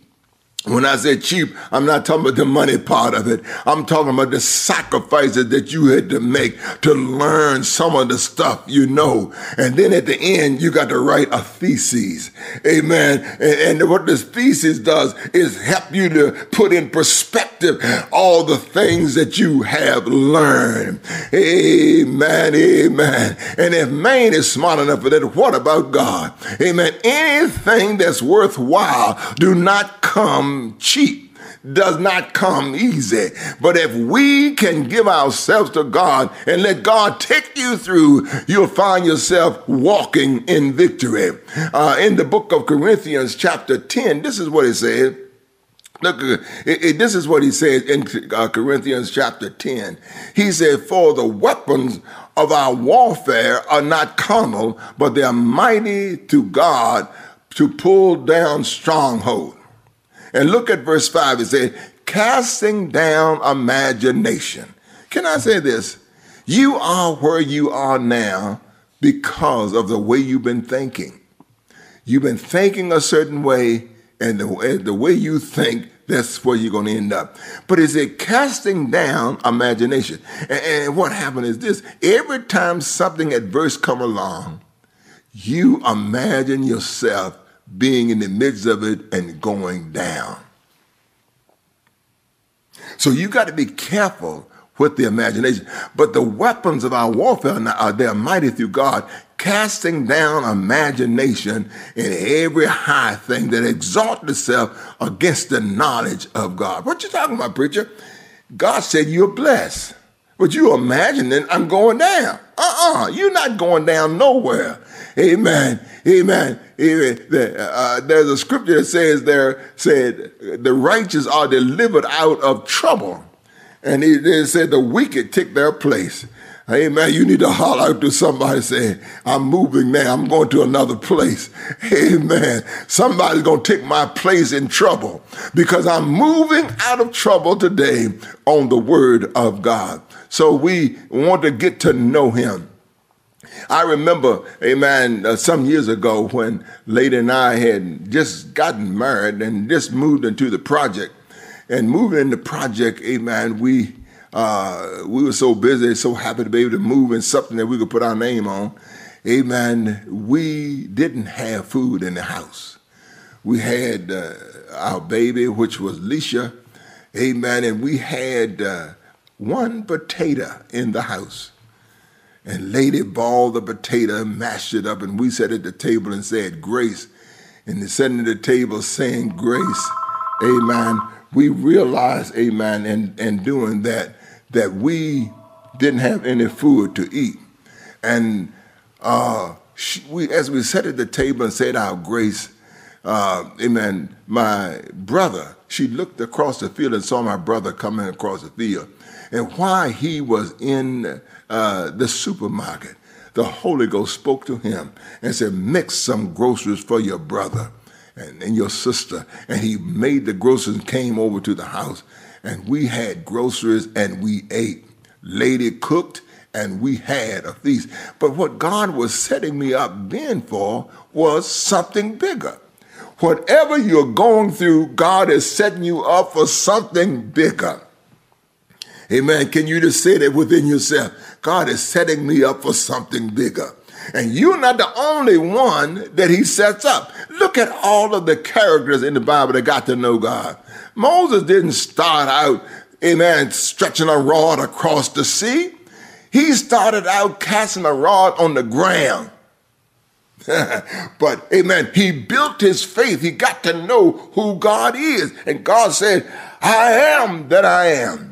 When 0.65 0.85
I 0.85 0.95
say 0.95 1.19
cheap, 1.19 1.49
I'm 1.73 1.85
not 1.85 2.07
talking 2.07 2.21
about 2.21 2.37
the 2.37 2.45
money 2.45 2.79
part 2.79 3.15
of 3.15 3.27
it. 3.27 3.41
I'm 3.67 3.85
talking 3.85 4.15
about 4.15 4.31
the 4.31 4.41
sacrifices 4.41 5.49
that 5.49 5.73
you 5.73 5.87
had 5.87 6.09
to 6.11 6.21
make 6.21 6.57
to 6.83 6.95
learn 6.95 7.65
some 7.65 7.97
of 7.97 8.09
the 8.09 8.17
stuff 8.17 8.63
you 8.69 8.87
know. 8.87 9.35
And 9.59 9.75
then 9.75 9.93
at 9.93 10.07
the 10.07 10.17
end, 10.21 10.63
you 10.63 10.71
got 10.71 10.89
to 10.91 11.01
write 11.01 11.27
a 11.33 11.41
thesis. 11.41 12.31
Amen. 12.65 13.25
And, 13.41 13.81
and 13.81 13.91
what 13.91 14.07
this 14.07 14.23
thesis 14.23 14.79
does 14.79 15.17
is 15.31 15.61
help 15.61 15.93
you 15.93 16.09
to 16.11 16.47
put 16.53 16.73
in 16.73 16.91
perspective 16.91 17.85
all 18.13 18.45
the 18.45 18.57
things 18.57 19.17
that 19.17 19.39
you 19.39 19.63
have 19.63 20.07
learned. 20.07 21.01
Amen. 21.35 22.55
Amen. 22.55 23.37
And 23.59 23.75
if 23.75 23.91
man 23.91 24.33
is 24.33 24.51
smart 24.53 24.79
enough 24.79 25.03
for 25.03 25.11
that, 25.11 25.35
what 25.35 25.57
about 25.57 25.91
God? 25.91 26.35
Amen. 26.61 26.95
Anything 27.03 27.97
that's 27.97 28.23
worthwhile, 28.23 29.19
do 29.35 29.57
not 29.57 30.03
come 30.03 30.52
cheap 30.79 31.33
does 31.73 31.99
not 31.99 32.35
come 32.35 32.75
easy. 32.75 33.29
But 33.61 33.77
if 33.77 33.95
we 33.95 34.55
can 34.55 34.89
give 34.89 35.07
ourselves 35.07 35.71
to 35.71 35.85
God 35.85 36.31
and 36.47 36.63
let 36.63 36.83
God 36.83 37.21
take 37.21 37.57
you 37.57 37.77
through, 37.77 38.29
you'll 38.47 38.67
find 38.67 39.07
yourself 39.07 39.67
walking 39.69 40.47
in 40.49 40.73
victory. 40.73 41.39
Uh, 41.73 41.97
in 42.01 42.17
the 42.17 42.25
book 42.25 42.53
of 42.53 42.67
Corinthians, 42.67 43.37
chapter 43.37 43.79
10, 43.79 44.23
this 44.23 44.39
is 44.39 44.49
what 44.49 44.65
it 44.65 44.75
says. 44.75 45.17
Look, 46.03 46.17
it, 46.21 46.85
it, 46.85 46.99
this 46.99 47.15
is 47.15 47.29
what 47.29 47.45
he 47.45 47.53
says 47.53 47.83
in 47.83 48.05
uh, 48.33 48.49
Corinthians 48.49 49.11
chapter 49.13 49.49
10. 49.49 49.99
He 50.35 50.51
said, 50.51 50.81
For 50.81 51.15
the 51.15 51.27
weapons 51.27 52.01
of 52.37 52.51
our 52.51 52.75
warfare 52.75 53.61
are 53.71 53.83
not 53.83 54.17
carnal, 54.17 54.81
but 54.99 55.11
they 55.11 55.23
are 55.23 55.33
mighty 55.33 56.17
to 56.17 56.43
God 56.43 57.07
to 57.51 57.69
pull 57.69 58.17
down 58.17 58.65
strongholds 58.65 59.57
and 60.33 60.51
look 60.51 60.71
at 60.71 60.81
verse 60.81 61.09
5. 61.09 61.41
It 61.41 61.47
says, 61.47 61.93
casting 62.07 62.91
down 62.91 63.43
imagination. 63.45 64.75
Can 65.11 65.27
I 65.27 65.39
say 65.39 65.61
this? 65.61 65.99
You 66.47 66.77
are 66.77 67.15
where 67.17 67.41
you 67.41 67.71
are 67.71 67.99
now 67.99 68.61
because 69.01 69.75
of 69.75 69.89
the 69.89 69.99
way 69.99 70.19
you've 70.19 70.43
been 70.43 70.63
thinking. 70.63 71.21
You've 72.05 72.23
been 72.23 72.39
thinking 72.39 72.93
a 72.93 73.01
certain 73.01 73.43
way, 73.43 73.89
and 74.21 74.41
the, 74.41 74.81
the 74.83 74.95
way 74.95 75.13
you 75.13 75.39
think, 75.39 75.89
that's 76.09 76.45
where 76.45 76.57
you're 76.57 76.73
going 76.73 76.87
to 76.87 76.97
end 76.97 77.13
up. 77.13 77.37
But 77.69 77.79
is 77.79 77.95
it 77.95 78.19
casting 78.19 78.91
down 78.91 79.39
imagination? 79.45 80.21
And, 80.41 80.51
and 80.51 80.97
what 80.97 81.13
happened 81.13 81.47
is 81.47 81.59
this 81.61 81.83
every 82.03 82.43
time 82.43 82.81
something 82.81 83.33
adverse 83.33 83.77
come 83.77 84.01
along, 84.01 84.61
you 85.33 85.85
imagine 85.87 86.65
yourself 86.65 87.39
being 87.77 88.11
in 88.11 88.19
the 88.19 88.29
midst 88.29 88.67
of 88.67 88.83
it 88.83 89.01
and 89.13 89.41
going 89.41 89.93
down. 89.93 90.39
So 92.99 93.11
you 93.11 93.29
got 93.29 93.47
to 93.47 93.53
be 93.53 93.67
careful 93.67 94.49
with 94.79 94.97
the 94.97 95.05
imagination. 95.05 95.67
But 95.95 96.13
the 96.13 96.23
weapons 96.23 96.85
of 96.85 96.93
our 96.93 97.11
warfare 97.11 97.59
are 97.69 97.93
they're 97.93 98.15
mighty 98.15 98.51
through 98.51 98.69
God, 98.69 99.09
casting 99.39 100.07
down 100.07 100.45
imagination 100.45 101.71
in 101.97 102.13
every 102.13 102.67
high 102.67 103.17
thing 103.17 103.51
that 103.51 103.65
exalts 103.65 104.29
itself 104.31 104.97
against 105.01 105.51
the 105.51 105.61
knowledge 105.61 106.27
of 106.35 106.57
God. 106.57 106.85
What 106.85 107.03
you 107.03 107.09
talking 107.09 107.37
about, 107.37 107.55
preacher? 107.55 107.91
God 108.57 108.81
said 108.81 109.07
you're 109.07 109.33
blessed. 109.33 109.95
But 110.39 110.55
you 110.55 110.75
imagining 110.75 111.45
I'm 111.51 111.69
going 111.69 111.99
down. 111.99 112.39
Uh-uh. 112.59 113.09
You're 113.13 113.33
not 113.33 113.57
going 113.57 113.87
down 113.87 114.19
nowhere. 114.19 114.81
Amen. 115.17 115.79
Amen. 116.07 116.59
Amen. 116.83 117.55
Uh, 117.59 118.01
there's 118.01 118.29
a 118.29 118.37
scripture 118.37 118.77
that 118.77 118.87
says 118.87 119.25
there 119.25 119.71
said 119.77 120.33
the 120.41 120.73
righteous 120.73 121.27
are 121.27 121.47
delivered 121.47 122.07
out 122.07 122.41
of 122.41 122.67
trouble. 122.67 123.25
And 123.85 124.05
it 124.05 124.47
said 124.47 124.71
the 124.71 124.81
wicked 124.81 125.33
take 125.33 125.55
their 125.55 125.73
place. 125.73 126.27
Amen. 126.71 127.13
You 127.13 127.27
need 127.27 127.41
to 127.41 127.51
holler 127.51 127.91
out 127.91 128.01
to 128.01 128.11
somebody 128.11 128.61
saying, 128.61 129.01
I'm 129.27 129.43
moving 129.43 129.91
now. 129.91 130.13
I'm 130.13 130.27
going 130.27 130.49
to 130.51 130.63
another 130.63 130.97
place. 130.97 131.51
Amen. 131.93 132.63
Somebody's 132.87 133.43
going 133.43 133.63
to 133.63 133.77
take 133.77 133.85
my 133.85 134.07
place 134.07 134.53
in 134.53 134.69
trouble 134.69 135.23
because 135.55 135.87
I'm 135.87 136.09
moving 136.09 136.71
out 136.81 137.01
of 137.01 137.13
trouble 137.13 137.57
today 137.57 138.07
on 138.47 138.69
the 138.69 138.79
word 138.79 139.33
of 139.37 139.61
God. 139.61 140.01
So 140.29 140.55
we 140.55 140.99
want 141.11 141.43
to 141.43 141.51
get 141.51 141.81
to 141.81 141.93
know 141.93 142.31
him. 142.31 142.72
I 143.69 143.83
remember, 143.83 144.43
amen, 144.63 145.27
uh, 145.27 145.37
some 145.37 145.65
years 145.65 145.89
ago 145.89 146.29
when 146.29 146.65
Lady 146.87 147.17
and 147.17 147.31
I 147.31 147.57
had 147.57 148.11
just 148.11 148.55
gotten 148.55 148.97
married 148.97 149.43
and 149.43 149.69
just 149.69 149.93
moved 149.93 150.25
into 150.25 150.49
the 150.49 150.59
project. 150.59 151.13
And 151.69 151.91
moving 151.91 152.19
in 152.19 152.31
the 152.31 152.37
project, 152.37 153.01
amen, 153.03 153.59
we 153.59 153.97
uh, 154.33 155.03
we 155.07 155.23
were 155.23 155.33
so 155.33 155.55
busy, 155.55 155.95
so 155.95 156.15
happy 156.15 156.45
to 156.45 156.51
be 156.51 156.61
able 156.63 156.71
to 156.71 156.79
move 156.79 157.13
in 157.13 157.21
something 157.21 157.59
that 157.59 157.67
we 157.67 157.79
could 157.79 157.91
put 157.91 158.03
our 158.03 158.17
name 158.17 158.49
on. 158.49 158.75
Amen. 159.27 160.05
We 160.09 160.87
didn't 160.87 161.27
have 161.27 161.67
food 161.67 162.03
in 162.03 162.15
the 162.15 162.23
house. 162.23 162.79
We 163.45 163.61
had 163.61 164.11
uh, 164.11 164.33
our 164.73 165.01
baby, 165.01 165.49
which 165.49 165.79
was 165.79 166.01
Lisha. 166.01 166.57
Amen. 167.17 167.63
And 167.63 167.83
we 167.83 167.99
had 167.99 168.63
uh, 168.63 168.95
one 169.37 169.85
potato 169.85 170.65
in 170.73 170.93
the 170.93 171.03
house. 171.03 171.52
And 172.45 172.73
Lady 172.73 173.03
balled 173.03 173.55
the 173.55 173.63
potato, 173.63 174.23
and 174.23 174.39
mashed 174.39 174.75
it 174.75 174.87
up, 174.87 175.03
and 175.03 175.19
we 175.19 175.31
sat 175.31 175.53
at 175.53 175.63
the 175.63 175.73
table 175.73 176.13
and 176.13 176.25
said 176.25 176.61
grace. 176.61 177.07
And 177.67 177.89
sitting 177.89 178.19
at 178.19 178.27
the 178.27 178.35
table 178.35 178.83
saying 178.83 179.37
grace, 179.37 179.91
amen, 180.43 181.01
we 181.33 181.49
realized, 181.49 182.35
amen, 182.37 182.85
and, 182.87 183.19
and 183.21 183.45
doing 183.45 183.83
that, 183.83 184.17
that 184.51 184.75
we 184.75 185.31
didn't 185.79 186.01
have 186.01 186.27
any 186.27 186.49
food 186.49 186.97
to 186.97 187.09
eat. 187.13 187.37
And 188.03 188.53
uh, 189.01 189.55
we, 190.11 190.29
as 190.31 190.51
we 190.51 190.63
sat 190.63 190.87
at 190.87 190.97
the 190.97 191.07
table 191.07 191.45
and 191.45 191.53
said 191.53 191.77
our 191.77 191.97
grace, 191.97 192.53
uh, 193.05 193.49
amen, 193.61 194.17
my 194.27 194.81
brother, 194.93 195.57
she 195.69 195.87
looked 195.87 196.21
across 196.21 196.61
the 196.61 196.69
field 196.69 196.95
and 196.95 197.05
saw 197.05 197.23
my 197.23 197.37
brother 197.37 197.73
coming 197.73 198.07
across 198.07 198.43
the 198.43 198.51
field. 198.51 198.89
And 199.33 199.51
while 199.55 199.91
he 199.91 200.21
was 200.21 200.55
in 200.61 201.21
uh, 201.49 201.91
the 201.91 202.07
supermarket, 202.07 202.97
the 203.35 203.45
Holy 203.45 203.87
Ghost 203.87 204.15
spoke 204.15 204.45
to 204.47 204.59
him 204.59 204.93
and 205.23 205.35
said, 205.35 205.55
Mix 205.55 205.95
some 205.95 206.35
groceries 206.35 206.85
for 206.85 207.01
your 207.01 207.19
brother 207.19 207.71
and, 208.15 208.43
and 208.43 208.55
your 208.55 208.69
sister. 208.69 209.27
And 209.49 209.61
he 209.61 209.79
made 209.79 210.27
the 210.27 210.35
groceries 210.35 210.77
and 210.77 210.87
came 210.87 211.19
over 211.19 211.41
to 211.41 211.55
the 211.55 211.65
house. 211.65 212.03
And 212.45 212.69
we 212.69 212.87
had 212.87 213.25
groceries 213.25 213.89
and 213.97 214.23
we 214.23 214.43
ate. 214.51 214.85
Lady 215.23 215.71
cooked 215.71 216.21
and 216.53 216.83
we 216.83 216.97
had 216.97 217.47
a 217.47 217.55
feast. 217.55 217.89
But 218.19 218.37
what 218.37 218.59
God 218.59 218.91
was 218.91 219.15
setting 219.15 219.59
me 219.59 219.73
up 219.73 220.11
then 220.11 220.43
for 220.43 220.91
was 221.15 221.51
something 221.51 222.17
bigger. 222.17 222.59
Whatever 223.21 223.79
you're 223.79 224.13
going 224.13 224.51
through, 224.51 224.89
God 224.89 225.31
is 225.31 225.51
setting 225.51 225.85
you 225.85 226.03
up 226.03 226.33
for 226.33 226.47
something 226.47 227.31
bigger. 227.31 227.81
Amen. 229.11 229.51
Can 229.51 229.67
you 229.67 229.81
just 229.81 230.03
say 230.03 230.19
that 230.19 230.33
within 230.33 230.67
yourself? 230.67 231.13
God 231.43 231.69
is 231.69 231.83
setting 231.83 232.27
me 232.27 232.45
up 232.45 232.63
for 232.63 232.73
something 232.73 233.29
bigger. 233.29 233.75
And 234.15 234.33
you're 234.33 234.59
not 234.59 234.79
the 234.79 234.93
only 234.97 235.39
one 235.39 236.15
that 236.15 236.31
he 236.31 236.45
sets 236.45 236.85
up. 236.85 237.13
Look 237.31 237.57
at 237.57 237.69
all 237.83 238.15
of 238.15 238.27
the 238.27 238.37
characters 238.37 239.03
in 239.03 239.15
the 239.15 239.21
Bible 239.21 239.53
that 239.53 239.63
got 239.63 239.87
to 239.87 239.97
know 239.97 240.19
God. 240.19 240.57
Moses 240.95 241.45
didn't 241.45 241.73
start 241.73 242.29
out, 242.29 242.63
amen, 243.03 243.51
stretching 243.53 244.09
a 244.09 244.19
rod 244.19 244.59
across 244.59 245.09
the 245.09 245.25
sea. 245.25 245.73
He 246.31 246.53
started 246.53 247.07
out 247.07 247.41
casting 247.41 247.85
a 247.85 247.93
rod 247.93 248.39
on 248.41 248.55
the 248.55 248.63
ground. 248.63 249.31
but 251.19 251.47
amen, 251.53 251.91
he 251.95 252.11
built 252.11 252.61
his 252.61 252.83
faith. 252.83 253.21
He 253.21 253.31
got 253.31 253.63
to 253.63 253.87
know 253.87 254.13
who 254.33 254.57
God 254.57 254.97
is. 254.97 255.33
And 255.47 255.65
God 255.65 255.93
said, 255.93 256.31
I 256.61 256.93
am 256.93 257.49
that 257.49 257.65
I 257.65 257.87
am. 257.87 258.32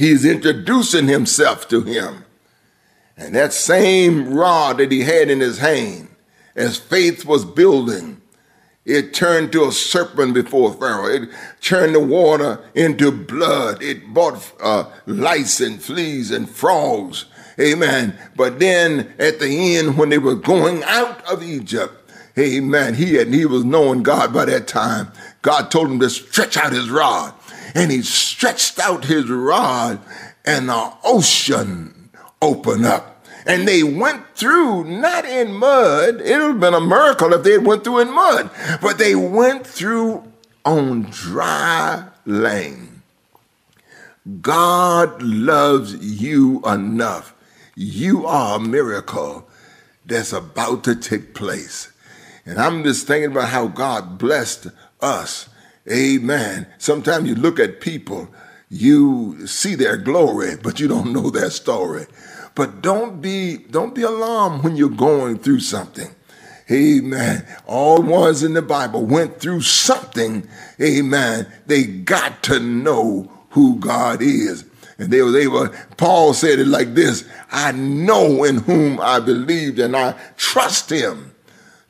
He's 0.00 0.24
introducing 0.24 1.08
himself 1.08 1.68
to 1.68 1.82
him. 1.82 2.24
And 3.18 3.34
that 3.34 3.52
same 3.52 4.32
rod 4.32 4.78
that 4.78 4.90
he 4.90 5.02
had 5.02 5.28
in 5.28 5.40
his 5.40 5.58
hand, 5.58 6.08
as 6.56 6.78
faith 6.78 7.26
was 7.26 7.44
building, 7.44 8.22
it 8.86 9.12
turned 9.12 9.52
to 9.52 9.68
a 9.68 9.72
serpent 9.72 10.32
before 10.32 10.72
Pharaoh. 10.72 11.04
It 11.04 11.28
turned 11.60 11.94
the 11.94 12.00
water 12.00 12.64
into 12.74 13.12
blood. 13.12 13.82
It 13.82 14.14
brought 14.14 14.50
uh, 14.62 14.84
lice 15.04 15.60
and 15.60 15.82
fleas 15.82 16.30
and 16.30 16.48
frogs. 16.48 17.26
Amen. 17.60 18.18
But 18.36 18.58
then 18.58 19.12
at 19.18 19.38
the 19.38 19.76
end, 19.76 19.98
when 19.98 20.08
they 20.08 20.16
were 20.16 20.34
going 20.34 20.82
out 20.84 21.22
of 21.30 21.42
Egypt, 21.42 22.10
amen, 22.38 22.94
he 22.94 23.16
had 23.16 23.34
he 23.34 23.44
was 23.44 23.66
knowing 23.66 24.02
God 24.02 24.32
by 24.32 24.46
that 24.46 24.66
time. 24.66 25.12
God 25.42 25.70
told 25.70 25.90
him 25.90 26.00
to 26.00 26.08
stretch 26.08 26.56
out 26.56 26.72
his 26.72 26.88
rod 26.88 27.34
and 27.74 27.90
he 27.90 28.02
stretched 28.02 28.78
out 28.78 29.04
his 29.04 29.28
rod 29.28 30.00
and 30.44 30.68
the 30.68 30.92
ocean 31.04 32.10
opened 32.40 32.86
up. 32.86 33.24
And 33.46 33.66
they 33.66 33.82
went 33.82 34.36
through 34.36 34.84
not 34.84 35.24
in 35.24 35.54
mud. 35.54 36.20
It 36.20 36.36
would 36.38 36.50
have 36.50 36.60
been 36.60 36.74
a 36.74 36.80
miracle 36.80 37.32
if 37.32 37.42
they 37.42 37.52
had 37.52 37.64
went 37.66 37.84
through 37.84 38.00
in 38.00 38.14
mud, 38.14 38.50
but 38.82 38.98
they 38.98 39.14
went 39.14 39.66
through 39.66 40.30
on 40.64 41.02
dry 41.04 42.06
land. 42.26 43.00
God 44.42 45.22
loves 45.22 45.96
you 45.96 46.60
enough. 46.66 47.34
You 47.74 48.26
are 48.26 48.56
a 48.56 48.60
miracle 48.60 49.48
that's 50.04 50.32
about 50.32 50.84
to 50.84 50.94
take 50.94 51.34
place. 51.34 51.90
And 52.44 52.58
I'm 52.58 52.84
just 52.84 53.06
thinking 53.06 53.32
about 53.32 53.48
how 53.48 53.68
God 53.68 54.18
blessed 54.18 54.68
us 55.00 55.48
Amen. 55.90 56.66
Sometimes 56.78 57.28
you 57.28 57.34
look 57.34 57.58
at 57.58 57.80
people, 57.80 58.28
you 58.68 59.46
see 59.46 59.74
their 59.74 59.96
glory, 59.96 60.56
but 60.62 60.78
you 60.78 60.86
don't 60.86 61.12
know 61.12 61.30
their 61.30 61.50
story. 61.50 62.06
But 62.54 62.82
don't 62.82 63.20
be 63.20 63.56
don't 63.56 63.94
be 63.94 64.02
alarmed 64.02 64.64
when 64.64 64.76
you're 64.76 64.88
going 64.88 65.38
through 65.38 65.60
something. 65.60 66.14
Amen. 66.70 67.46
All 67.66 68.00
ones 68.00 68.44
in 68.44 68.54
the 68.54 68.62
Bible 68.62 69.04
went 69.04 69.40
through 69.40 69.62
something. 69.62 70.48
Amen. 70.80 71.52
They 71.66 71.84
got 71.84 72.42
to 72.44 72.60
know 72.60 73.30
who 73.50 73.76
God 73.80 74.22
is. 74.22 74.64
And 74.98 75.10
they 75.10 75.22
were 75.22 75.36
able, 75.36 75.68
Paul 75.96 76.34
said 76.34 76.58
it 76.58 76.66
like 76.66 76.94
this 76.94 77.28
I 77.50 77.72
know 77.72 78.44
in 78.44 78.58
whom 78.58 79.00
I 79.00 79.18
believed, 79.18 79.78
and 79.78 79.96
I 79.96 80.12
trust 80.36 80.90
him 80.90 81.34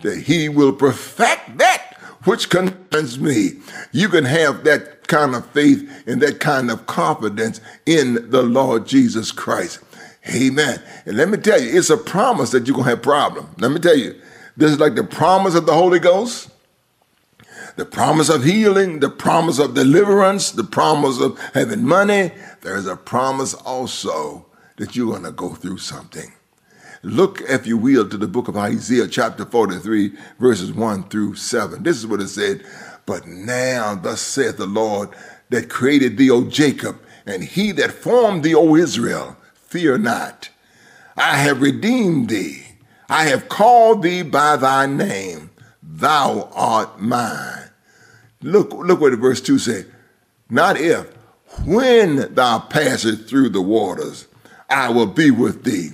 that 0.01 0.19
he 0.23 0.49
will 0.49 0.73
perfect 0.73 1.59
that 1.59 1.90
which 2.25 2.51
concerns 2.51 3.19
me. 3.19 3.53
You 3.93 4.09
can 4.09 4.25
have 4.25 4.65
that 4.65 5.09
kind 5.09 5.35
of 5.35 5.47
faith 5.51 5.89
and 6.07 6.21
that 6.23 6.41
kind 6.41 6.71
of 6.71 6.87
confidence 6.87 7.61
in 7.87 8.31
the 8.31 8.43
Lord 8.43 8.87
Jesus 8.87 9.33
Christ. 9.33 9.81
Amen. 10.35 10.83
And 11.07 11.17
let 11.17 11.29
me 11.29 11.39
tell 11.39 11.61
you, 11.61 11.77
it's 11.79 11.91
a 11.91 11.97
promise 11.97 12.51
that 12.51 12.67
you're 12.67 12.75
going 12.75 12.85
to 12.85 12.91
have 12.91 13.03
problems. 13.03 13.49
Let 13.59 13.71
me 13.73 13.81
tell 13.81 13.97
you, 13.97 14.21
this 14.57 14.71
is 14.71 14.79
like 14.79 14.95
the 14.95 15.05
promise 15.05 15.55
of 15.55 15.67
the 15.67 15.73
Holy 15.73 15.99
Ghost. 15.99 16.51
the 17.77 17.85
promise 17.85 18.29
of 18.29 18.45
healing, 18.45 19.01
the 19.01 19.09
promise 19.09 19.59
of 19.59 19.75
deliverance, 19.75 20.51
the 20.51 20.65
promise 20.65 21.21
of 21.21 21.39
having 21.55 21.85
money, 21.85 22.31
there's 22.63 22.87
a 22.87 22.97
promise 22.97 23.55
also 23.55 24.47
that 24.77 24.95
you're 24.95 25.11
going 25.11 25.25
to 25.25 25.33
go 25.33 25.55
through 25.55 25.79
something. 25.79 26.33
Look, 27.03 27.41
if 27.43 27.67
you 27.67 27.79
will, 27.79 28.07
to 28.09 28.19
the 28.19 28.29
book 28.29 28.49
of 28.49 28.59
Isaiah, 28.59 29.09
chapter 29.09 29.47
43, 29.47 30.13
verses 30.39 30.71
1 30.73 31.05
through 31.05 31.35
7. 31.35 31.83
This 31.83 31.97
is 31.97 32.07
what 32.07 32.21
it 32.21 32.29
said. 32.29 32.63
But 33.07 33.27
now, 33.27 33.95
thus 33.95 34.21
saith 34.21 34.59
the 34.59 34.67
Lord 34.67 35.09
that 35.49 35.71
created 35.71 36.19
thee, 36.19 36.31
O 36.31 36.45
Jacob, 36.45 37.01
and 37.25 37.43
he 37.43 37.73
that 37.73 37.93
formed 37.93 38.43
thee, 38.43 38.55
O 38.55 38.77
Israel, 38.77 39.39
fear 39.55 39.97
not. 39.97 40.51
I 41.17 41.37
have 41.39 41.63
redeemed 41.63 42.29
thee. 42.29 42.67
I 43.09 43.25
have 43.25 43.49
called 43.49 44.03
thee 44.03 44.23
by 44.23 44.57
thy 44.57 44.85
name. 44.85 45.51
Thou 45.83 46.51
art 46.53 47.01
mine. 47.01 47.71
Look, 48.43 48.75
look 48.75 49.01
what 49.01 49.15
verse 49.15 49.41
2 49.41 49.59
says. 49.59 49.87
Not 50.51 50.79
if, 50.79 51.07
when 51.65 52.35
thou 52.35 52.59
passest 52.59 53.27
through 53.27 53.49
the 53.49 53.63
waters, 53.63 54.27
I 54.69 54.91
will 54.91 55.07
be 55.07 55.31
with 55.31 55.65
thee 55.65 55.93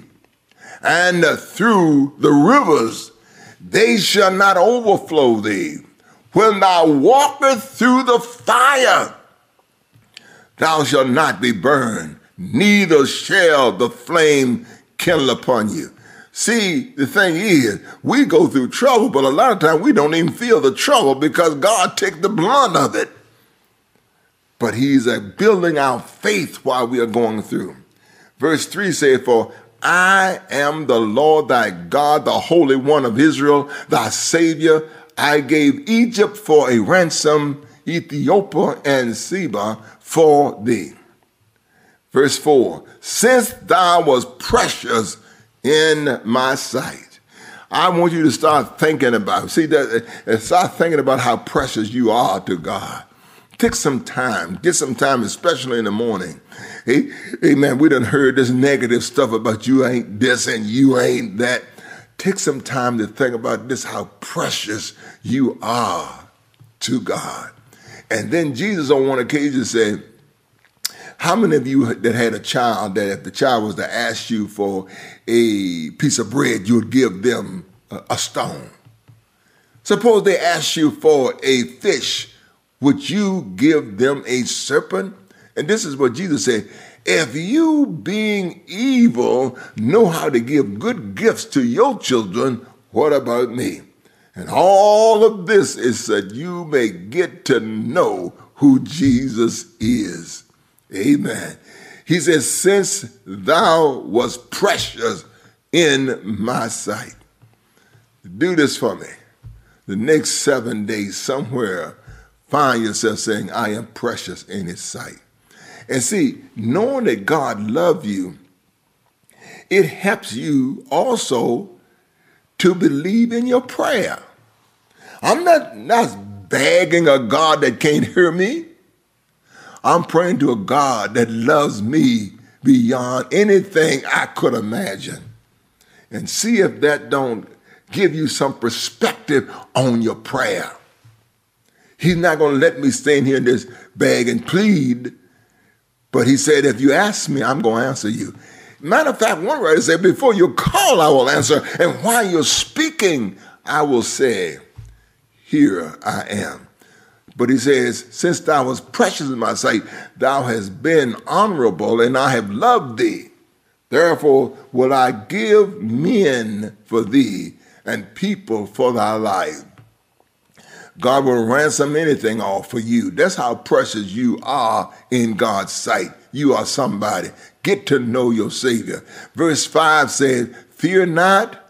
and 0.83 1.25
through 1.25 2.15
the 2.19 2.31
rivers, 2.31 3.13
they 3.61 3.97
shall 3.97 4.31
not 4.31 4.57
overflow 4.57 5.41
thee. 5.41 5.79
When 6.33 6.61
thou 6.61 6.87
walkest 6.87 7.69
through 7.71 8.05
the 8.05 8.21
fire, 8.21 9.15
thou 10.59 10.85
shalt 10.85 11.09
not 11.09 11.41
be 11.41 11.53
burned, 11.53 12.19
neither 12.37 13.07
shall 13.07 13.73
the 13.73 13.89
flame 13.89 14.67
kindle 14.99 15.31
upon 15.31 15.71
you. 15.71 15.91
See, 16.33 16.93
the 16.97 17.07
thing 17.07 17.37
is, 17.37 17.81
we 18.03 18.27
go 18.27 18.47
through 18.47 18.69
trouble, 18.69 19.09
but 19.09 19.25
a 19.25 19.31
lot 19.31 19.53
of 19.53 19.59
times 19.59 19.81
we 19.81 19.93
don't 19.95 20.15
even 20.15 20.35
feel 20.35 20.61
the 20.61 20.75
trouble 20.75 21.15
because 21.15 21.55
God 21.55 21.97
takes 21.97 22.19
the 22.19 22.29
blunt 22.29 22.77
of 22.77 22.95
it. 22.95 23.09
But 24.59 24.75
He's 24.75 25.07
building 25.39 25.79
our 25.79 26.01
faith 26.01 26.57
while 26.57 26.87
we 26.87 27.01
are 27.01 27.07
going 27.07 27.41
through. 27.41 27.77
Verse 28.39 28.67
3 28.67 28.93
says, 28.93 29.23
For 29.23 29.51
I 29.83 30.41
am 30.51 30.87
the 30.87 31.01
Lord 31.01 31.49
thy 31.49 31.71
God, 31.71 32.25
the 32.25 32.33
Holy 32.33 32.77
One 32.77 33.05
of 33.05 33.21
Israel, 33.21 33.71
thy 33.89 34.09
Savior. 34.09 34.89
I 35.19 35.41
gave 35.41 35.89
Egypt 35.89 36.37
for 36.37 36.71
a 36.71 36.79
ransom, 36.79 37.67
Ethiopia 37.87 38.81
and 38.85 39.17
Seba 39.17 39.79
for 40.01 40.61
thee. 40.63 40.93
Verse 42.13 42.39
4 42.39 42.85
Since 43.01 43.53
thou 43.55 44.03
was 44.03 44.25
precious 44.25 45.19
in 45.63 46.21
my 46.25 46.55
sight. 46.55 47.21
I 47.71 47.89
want 47.89 48.13
you 48.13 48.23
to 48.23 48.31
start 48.31 48.79
thinking 48.79 49.15
about, 49.15 49.51
see 49.51 49.67
that, 49.67 50.07
uh, 50.27 50.31
uh, 50.31 50.39
start 50.39 50.75
thinking 50.75 51.01
about 51.01 51.21
how 51.21 51.37
precious 51.37 51.93
you 51.93 52.11
are 52.11 52.41
to 52.41 52.57
God. 52.57 53.05
Take 53.59 53.75
some 53.75 54.05
time, 54.05 54.59
get 54.63 54.75
some 54.75 54.95
time, 54.95 55.23
especially 55.23 55.79
in 55.79 55.87
the 55.87 55.91
morning. 55.91 56.41
Hey, 56.87 57.11
man, 57.57 57.79
we 57.79 57.89
done 57.89 58.05
heard 58.05 58.37
this 58.37 58.49
negative 58.49 59.03
stuff 59.03 59.33
about 59.33 59.67
you 59.67 59.85
ain't 59.85 60.21
this 60.21 60.47
and 60.47 60.65
you 60.65 61.01
ain't 61.01 61.39
that. 61.39 61.65
Take 62.17 62.39
some 62.39 62.61
time 62.61 62.97
to 62.99 63.09
think 63.09 63.35
about 63.35 63.67
this, 63.67 63.83
how 63.83 64.05
precious 64.21 64.93
you 65.25 65.59
are 65.63 66.29
to 66.81 67.01
God. 67.01 67.51
And 68.09 68.31
then 68.31 68.55
Jesus 68.55 68.93
on 68.93 69.09
one 69.09 69.19
occasion 69.19 69.65
said, 69.65 70.05
how 71.19 71.35
many 71.35 71.57
of 71.57 71.67
you 71.67 71.93
that 71.93 72.15
had 72.15 72.35
a 72.35 72.39
child 72.39 72.95
that 72.95 73.09
if 73.09 73.25
the 73.25 73.33
child 73.33 73.65
was 73.65 73.75
to 73.75 73.93
ask 73.93 74.31
you 74.31 74.47
for 74.47 74.87
a 75.27 75.91
piece 75.91 76.21
of 76.21 76.31
bread, 76.31 76.69
you 76.69 76.77
would 76.77 76.91
give 76.91 77.23
them 77.23 77.67
a, 77.91 78.17
stone? 78.17 78.71
Suppose 79.83 80.23
they 80.23 80.39
asked 80.39 80.77
you 80.77 80.93
for 80.93 81.35
a 81.43 81.65
fish, 81.65 82.33
would 82.81 83.11
you 83.11 83.53
give 83.57 83.99
them 83.99 84.23
a 84.25 84.43
serpent? 84.43 85.17
And 85.57 85.67
this 85.67 85.85
is 85.85 85.97
what 85.97 86.15
Jesus 86.15 86.45
said 86.45 86.69
if 87.07 87.35
you, 87.37 87.87
being 87.87 88.63
evil, 88.67 89.57
know 89.77 90.07
how 90.07 90.29
to 90.29 90.41
give 90.41 90.79
good 90.79 91.15
gifts 91.15 91.45
to 91.47 91.65
your 91.65 91.99
children, 91.99 92.67
what 92.91 93.13
about 93.13 93.51
me? 93.51 93.83
And 94.35 94.51
all 94.51 95.25
of 95.25 95.47
this 95.47 95.77
is 95.77 96.07
that 96.07 96.35
you 96.35 96.65
may 96.65 96.89
get 96.89 97.45
to 97.47 97.61
know 97.61 98.35
who 98.57 98.81
Jesus 98.81 99.75
is. 99.79 100.45
Amen. 100.95 101.57
He 102.05 102.21
says, 102.21 102.51
Since 102.51 103.19
thou 103.25 104.01
was 104.01 104.37
precious 104.37 105.25
in 105.73 106.21
my 106.25 106.69
sight. 106.69 107.15
Do 108.37 108.57
this 108.57 108.77
for 108.77 108.97
me. 108.97 109.09
The 109.87 109.97
next 109.97 110.31
seven 110.31 110.87
days, 110.87 111.17
somewhere, 111.17 111.97
find 112.49 112.83
yourself 112.83 113.21
saying, 113.21 113.51
I 113.53 113.71
am 113.71 113.87
precious 113.89 114.43
in 114.45 114.67
his 114.67 114.81
sight. 114.81 115.21
And 115.89 116.03
see, 116.03 116.43
knowing 116.57 117.05
that 117.05 117.27
God 117.27 117.71
loves 117.71 118.07
you, 118.07 118.39
it 119.71 119.87
helps 119.87 120.33
you 120.33 120.85
also 120.91 121.71
to 122.59 122.75
believe 122.75 123.33
in 123.33 123.47
your 123.47 123.61
prayer. 123.61 124.23
I'm 125.23 125.45
not, 125.45 125.77
not 125.77 126.49
begging 126.49 127.09
a 127.09 127.19
God 127.19 127.61
that 127.61 127.81
can't 127.81 128.07
hear 128.15 128.33
me. 128.33 128.67
I'm 129.85 130.05
praying 130.05 130.41
to 130.41 130.53
a 130.53 130.57
God 130.57 131.15
that 131.15 131.31
loves 131.31 131.83
me 131.83 132.33
beyond 132.65 133.33
anything 133.33 134.05
I 134.07 134.27
could 134.27 134.55
imagine. 134.55 135.23
And 136.11 136.29
see 136.29 136.59
if 136.59 136.81
that 136.81 137.11
don't 137.11 137.49
give 137.93 138.15
you 138.15 138.27
some 138.27 138.59
perspective 138.59 139.53
on 139.75 140.03
your 140.03 140.17
prayer. 140.17 140.73
He's 141.99 142.17
not 142.17 142.39
going 142.39 142.55
to 142.55 142.59
let 142.59 142.81
me 142.81 142.91
stand 142.91 143.27
here 143.27 143.37
and 143.37 143.47
just 143.47 143.69
beg 143.95 144.29
and 144.29 144.45
plead 144.45 145.15
but 146.17 146.27
he 146.27 146.39
said, 146.39 146.65
if 146.65 146.81
you 146.81 146.95
ask 146.95 147.29
me, 147.29 147.43
I'm 147.43 147.61
going 147.61 147.83
to 147.83 147.89
answer 147.89 148.09
you. 148.09 148.35
Matter 148.81 149.11
of 149.11 149.19
fact, 149.19 149.43
one 149.43 149.61
writer 149.61 149.83
said, 149.83 150.01
before 150.01 150.33
you 150.33 150.55
call, 150.55 151.03
I 151.03 151.09
will 151.09 151.29
answer. 151.29 151.63
And 151.79 152.03
while 152.03 152.27
you're 152.27 152.43
speaking, 152.43 153.37
I 153.67 153.83
will 153.83 154.01
say, 154.01 154.57
here 155.45 155.95
I 156.03 156.25
am. 156.31 156.69
But 157.37 157.51
he 157.51 157.59
says, 157.59 158.07
since 158.13 158.41
thou 158.41 158.65
was 158.65 158.81
precious 158.81 159.29
in 159.29 159.39
my 159.39 159.53
sight, 159.53 159.83
thou 160.17 160.45
hast 160.45 160.83
been 160.83 161.17
honorable, 161.27 162.01
and 162.01 162.17
I 162.17 162.31
have 162.31 162.49
loved 162.49 162.99
thee. 162.99 163.29
Therefore 163.91 164.57
will 164.73 164.95
I 164.95 165.11
give 165.11 165.83
men 165.83 166.79
for 166.87 167.05
thee, 167.05 167.57
and 167.85 168.15
people 168.15 168.65
for 168.65 168.95
thy 168.95 169.17
life. 169.17 169.65
God 171.01 171.25
will 171.25 171.45
ransom 171.45 171.97
anything 171.97 172.41
off 172.41 172.71
for 172.71 172.79
you. 172.79 173.11
That's 173.11 173.35
how 173.35 173.55
precious 173.55 174.13
you 174.13 174.39
are 174.43 174.93
in 175.11 175.35
God's 175.35 175.73
sight. 175.73 176.11
You 176.33 176.55
are 176.55 176.67
somebody. 176.67 177.31
Get 177.63 177.87
to 177.87 177.99
know 177.99 178.31
your 178.31 178.51
Savior. 178.51 179.05
Verse 179.35 179.67
5 179.67 180.11
says, 180.11 180.55
Fear 180.71 181.07
not, 181.07 181.63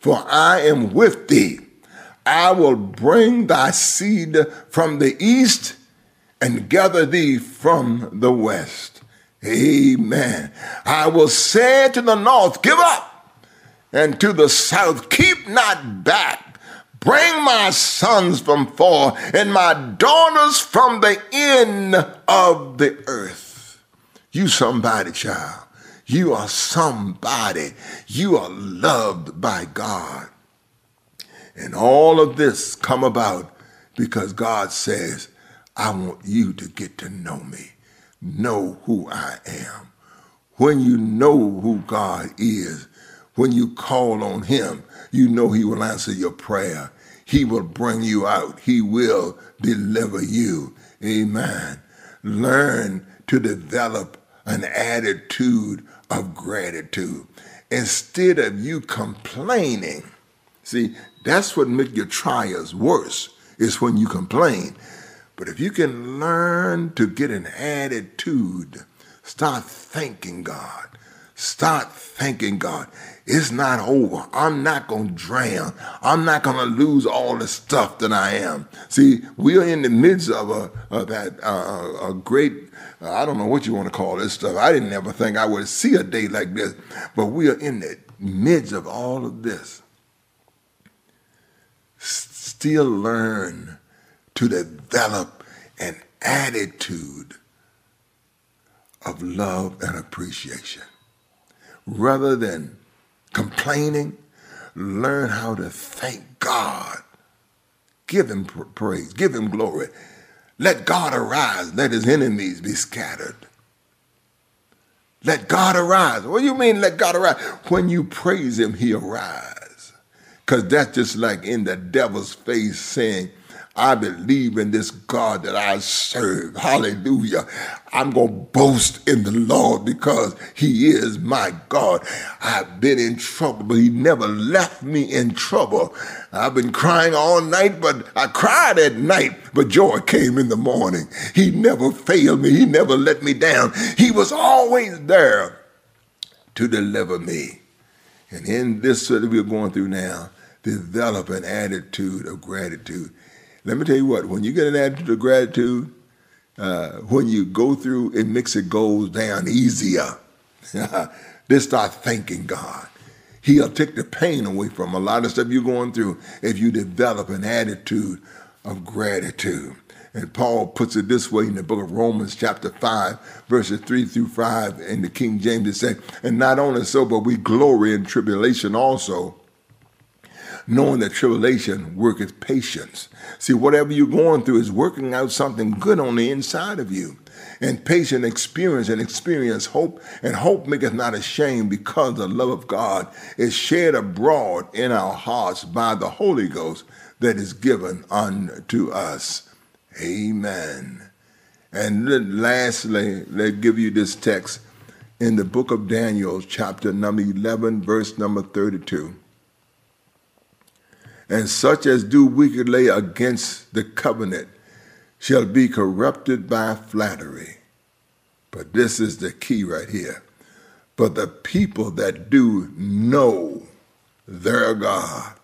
for 0.00 0.24
I 0.28 0.60
am 0.60 0.92
with 0.92 1.28
thee. 1.28 1.60
I 2.24 2.50
will 2.50 2.76
bring 2.76 3.46
thy 3.46 3.70
seed 3.70 4.36
from 4.68 4.98
the 4.98 5.16
east 5.20 5.76
and 6.40 6.68
gather 6.68 7.06
thee 7.06 7.38
from 7.38 8.08
the 8.12 8.32
west. 8.32 9.02
Amen. 9.44 10.52
I 10.84 11.06
will 11.08 11.28
say 11.28 11.88
to 11.90 12.02
the 12.02 12.16
north, 12.16 12.62
Give 12.62 12.78
up, 12.78 13.42
and 13.92 14.20
to 14.20 14.32
the 14.32 14.48
south, 14.48 15.08
Keep 15.08 15.48
not 15.48 16.02
back. 16.02 16.45
Bring 17.00 17.44
my 17.44 17.70
sons 17.70 18.40
from 18.40 18.66
far 18.66 19.16
and 19.34 19.52
my 19.52 19.74
daughters 19.74 20.58
from 20.60 21.00
the 21.00 21.20
end 21.32 21.94
of 22.26 22.78
the 22.78 23.02
earth. 23.06 23.82
You 24.32 24.48
somebody, 24.48 25.12
child. 25.12 25.64
You 26.06 26.34
are 26.34 26.48
somebody. 26.48 27.72
You 28.06 28.36
are 28.36 28.50
loved 28.50 29.40
by 29.40 29.64
God. 29.64 30.28
And 31.56 31.74
all 31.74 32.20
of 32.20 32.36
this 32.36 32.74
come 32.74 33.02
about 33.02 33.56
because 33.96 34.32
God 34.32 34.72
says, 34.72 35.28
I 35.76 35.90
want 35.90 36.20
you 36.24 36.52
to 36.54 36.68
get 36.68 36.98
to 36.98 37.08
know 37.08 37.40
me, 37.40 37.72
know 38.20 38.78
who 38.84 39.08
I 39.10 39.38
am. 39.46 39.92
When 40.56 40.80
you 40.80 40.96
know 40.96 41.60
who 41.60 41.82
God 41.86 42.30
is, 42.38 42.88
when 43.36 43.52
you 43.52 43.74
call 43.74 44.24
on 44.24 44.42
him, 44.42 44.84
you 45.12 45.28
know 45.28 45.52
he 45.52 45.64
will 45.64 45.84
answer 45.84 46.12
your 46.12 46.32
prayer. 46.32 46.92
He 47.24 47.44
will 47.44 47.62
bring 47.62 48.02
you 48.02 48.26
out. 48.26 48.60
He 48.60 48.80
will 48.80 49.38
deliver 49.60 50.22
you. 50.22 50.74
Amen. 51.04 51.80
Learn 52.22 53.06
to 53.28 53.38
develop 53.38 54.16
an 54.46 54.64
attitude 54.64 55.86
of 56.10 56.34
gratitude 56.34 57.26
instead 57.70 58.38
of 58.38 58.58
you 58.58 58.80
complaining. 58.80 60.04
See, 60.62 60.96
that's 61.24 61.56
what 61.56 61.68
makes 61.68 61.92
your 61.92 62.06
trials 62.06 62.74
worse, 62.74 63.30
is 63.58 63.80
when 63.80 63.96
you 63.96 64.08
complain. 64.08 64.76
But 65.36 65.48
if 65.48 65.60
you 65.60 65.70
can 65.70 66.18
learn 66.20 66.94
to 66.94 67.06
get 67.06 67.30
an 67.30 67.46
attitude, 67.46 68.84
start 69.22 69.64
thanking 69.64 70.42
God, 70.42 70.88
Start 71.36 71.92
thanking 71.92 72.58
God. 72.58 72.88
It's 73.26 73.50
not 73.50 73.80
over. 73.80 74.24
I'm 74.32 74.62
not 74.62 74.86
going 74.86 75.08
to 75.08 75.14
drown. 75.14 75.74
I'm 76.00 76.24
not 76.24 76.44
going 76.44 76.58
to 76.58 76.76
lose 76.76 77.04
all 77.04 77.36
the 77.36 77.48
stuff 77.48 77.98
that 77.98 78.12
I 78.12 78.34
am. 78.34 78.68
See, 78.88 79.18
we 79.36 79.58
are 79.58 79.64
in 79.64 79.82
the 79.82 79.90
midst 79.90 80.30
of 80.30 80.48
a 80.50 80.70
of 80.90 81.08
that 81.08 81.40
uh, 81.42 82.10
a 82.10 82.14
great. 82.14 82.52
Uh, 83.02 83.12
I 83.12 83.26
don't 83.26 83.36
know 83.36 83.46
what 83.46 83.66
you 83.66 83.74
want 83.74 83.88
to 83.88 83.92
call 83.92 84.16
this 84.16 84.34
stuff. 84.34 84.56
I 84.56 84.72
didn't 84.72 84.92
ever 84.92 85.12
think 85.12 85.36
I 85.36 85.44
would 85.44 85.66
see 85.66 85.96
a 85.96 86.04
day 86.04 86.28
like 86.28 86.54
this, 86.54 86.74
but 87.16 87.26
we 87.26 87.48
are 87.48 87.58
in 87.58 87.80
the 87.80 87.98
midst 88.20 88.72
of 88.72 88.86
all 88.86 89.26
of 89.26 89.42
this. 89.42 89.82
Still 91.98 92.88
learn 92.88 93.78
to 94.36 94.48
develop 94.48 95.42
an 95.80 95.96
attitude 96.22 97.34
of 99.04 99.20
love 99.20 99.82
and 99.82 99.98
appreciation 99.98 100.82
rather 101.86 102.36
than 102.36 102.76
complaining, 103.36 104.16
learn 104.74 105.28
how 105.28 105.54
to 105.54 105.68
thank 105.68 106.38
God. 106.38 106.96
Give 108.06 108.30
him 108.30 108.46
praise, 108.46 109.12
give 109.12 109.34
him 109.34 109.50
glory. 109.50 109.88
Let 110.58 110.86
God 110.86 111.12
arise, 111.12 111.74
let 111.74 111.90
his 111.90 112.08
enemies 112.08 112.62
be 112.62 112.70
scattered. 112.70 113.36
Let 115.22 115.48
God 115.48 115.76
arise. 115.76 116.22
What 116.22 116.38
do 116.38 116.46
you 116.46 116.54
mean, 116.54 116.80
let 116.80 116.96
God 116.96 117.14
arise? 117.14 117.38
When 117.68 117.90
you 117.90 118.04
praise 118.04 118.58
him, 118.58 118.72
he 118.72 118.94
arise. 118.94 119.92
Because 120.40 120.66
that's 120.68 120.94
just 120.94 121.16
like 121.16 121.44
in 121.44 121.64
the 121.64 121.76
devil's 121.76 122.32
face 122.32 122.80
saying, 122.80 123.28
I 123.76 123.94
believe 123.94 124.56
in 124.56 124.70
this 124.70 124.90
God 124.90 125.42
that 125.42 125.54
I 125.54 125.78
serve. 125.80 126.56
Hallelujah. 126.56 127.46
I'm 127.92 128.10
going 128.10 128.28
to 128.28 128.34
boast 128.34 129.06
in 129.06 129.24
the 129.24 129.32
Lord 129.32 129.84
because 129.84 130.34
he 130.54 130.88
is 130.88 131.18
my 131.18 131.52
God. 131.68 132.06
I've 132.40 132.80
been 132.80 132.98
in 132.98 133.16
trouble, 133.16 133.64
but 133.64 133.74
he 133.74 133.90
never 133.90 134.26
left 134.26 134.82
me 134.82 135.02
in 135.02 135.34
trouble. 135.34 135.94
I've 136.32 136.54
been 136.54 136.72
crying 136.72 137.14
all 137.14 137.42
night, 137.42 137.80
but 137.80 138.06
I 138.16 138.28
cried 138.28 138.78
at 138.78 138.96
night, 138.96 139.36
but 139.52 139.68
joy 139.68 140.00
came 140.00 140.38
in 140.38 140.48
the 140.48 140.56
morning. 140.56 141.08
He 141.34 141.50
never 141.50 141.92
failed 141.92 142.40
me. 142.40 142.50
He 142.50 142.64
never 142.64 142.96
let 142.96 143.22
me 143.22 143.34
down. 143.34 143.72
He 143.98 144.10
was 144.10 144.32
always 144.32 144.98
there 145.06 145.60
to 146.54 146.66
deliver 146.66 147.18
me. 147.18 147.60
And 148.30 148.46
in 148.46 148.80
this 148.80 149.08
that 149.08 149.28
we're 149.28 149.42
going 149.42 149.72
through 149.72 149.88
now, 149.88 150.30
develop 150.62 151.28
an 151.28 151.44
attitude 151.44 152.26
of 152.26 152.40
gratitude. 152.40 153.12
Let 153.66 153.78
me 153.78 153.84
tell 153.84 153.96
you 153.96 154.06
what, 154.06 154.26
when 154.26 154.44
you 154.44 154.52
get 154.52 154.68
an 154.68 154.76
attitude 154.76 155.08
of 155.08 155.18
gratitude, 155.18 155.92
uh, 156.56 156.98
when 157.08 157.26
you 157.26 157.44
go 157.44 157.74
through, 157.74 158.12
it 158.12 158.28
makes 158.28 158.54
it 158.54 158.68
goes 158.68 159.10
down 159.10 159.48
easier. 159.48 160.06
Just 161.50 161.68
start 161.68 161.92
thanking 161.92 162.46
God. 162.46 162.86
He'll 163.42 163.68
take 163.68 163.96
the 163.96 164.04
pain 164.04 164.46
away 164.46 164.68
from 164.68 164.94
a 164.94 165.00
lot 165.00 165.24
of 165.24 165.32
stuff 165.32 165.48
you're 165.48 165.64
going 165.64 165.92
through 165.92 166.20
if 166.42 166.58
you 166.58 166.70
develop 166.70 167.28
an 167.28 167.42
attitude 167.42 168.22
of 168.64 168.84
gratitude. 168.84 169.74
And 170.14 170.32
Paul 170.32 170.68
puts 170.68 170.94
it 170.94 171.08
this 171.08 171.32
way 171.32 171.44
in 171.44 171.56
the 171.56 171.64
book 171.64 171.82
of 171.82 171.90
Romans, 171.90 172.36
chapter 172.36 172.70
5, 172.70 173.44
verses 173.48 173.80
3 173.80 174.04
through 174.04 174.28
5, 174.28 174.80
in 174.80 175.02
the 175.02 175.10
King 175.10 175.40
James, 175.40 175.66
it 175.66 175.74
says, 175.74 176.00
And 176.22 176.38
not 176.38 176.60
only 176.60 176.84
so, 176.84 177.04
but 177.04 177.20
we 177.20 177.36
glory 177.36 177.94
in 177.94 178.04
tribulation 178.04 178.76
also, 178.76 179.34
knowing 180.66 181.00
that 181.00 181.12
tribulation 181.12 181.94
worketh 181.96 182.40
patience. 182.40 183.08
See, 183.38 183.52
whatever 183.52 183.92
you're 183.92 184.06
going 184.06 184.42
through 184.42 184.60
is 184.60 184.72
working 184.72 185.14
out 185.14 185.30
something 185.30 185.72
good 185.72 186.00
on 186.00 186.16
the 186.16 186.30
inside 186.30 186.78
of 186.78 186.90
you. 186.90 187.18
And 187.60 187.84
patient 187.84 188.24
experience 188.24 188.88
and 188.88 189.00
experience 189.00 189.66
hope, 189.66 190.02
and 190.22 190.36
hope 190.36 190.66
maketh 190.66 190.92
not 190.92 191.14
ashamed 191.14 191.70
because 191.70 192.14
the 192.14 192.28
love 192.28 192.50
of 192.50 192.66
God 192.66 193.08
is 193.36 193.54
shed 193.54 193.94
abroad 193.94 194.66
in 194.74 194.92
our 194.92 195.14
hearts 195.14 195.64
by 195.64 195.94
the 195.94 196.10
Holy 196.10 196.48
Ghost 196.48 196.84
that 197.20 197.36
is 197.36 197.52
given 197.52 198.04
unto 198.10 198.90
us. 198.90 199.48
Amen. 200.02 201.10
And 201.72 202.40
lastly, 202.40 203.24
let 203.26 203.60
give 203.60 203.78
you 203.78 203.90
this 203.90 204.14
text 204.14 204.60
in 205.18 205.36
the 205.36 205.44
book 205.44 205.70
of 205.70 205.88
Daniel, 205.88 206.42
chapter 206.42 206.92
number 206.92 207.22
11, 207.22 207.82
verse 207.82 208.18
number 208.18 208.42
32 208.42 209.14
and 211.28 211.48
such 211.48 211.86
as 211.86 212.04
do 212.04 212.24
wickedly 212.24 212.88
against 212.88 213.74
the 213.74 213.84
covenant 213.84 214.48
shall 215.18 215.44
be 215.44 215.68
corrupted 215.68 216.48
by 216.48 216.74
flattery. 216.74 217.58
But 218.50 218.72
this 218.72 219.00
is 219.00 219.18
the 219.18 219.32
key 219.32 219.64
right 219.64 219.88
here. 219.88 220.22
But 220.96 221.14
the 221.14 221.26
people 221.26 221.90
that 221.92 222.30
do 222.30 222.72
know 222.76 223.62
their 224.26 224.74
God 224.74 225.34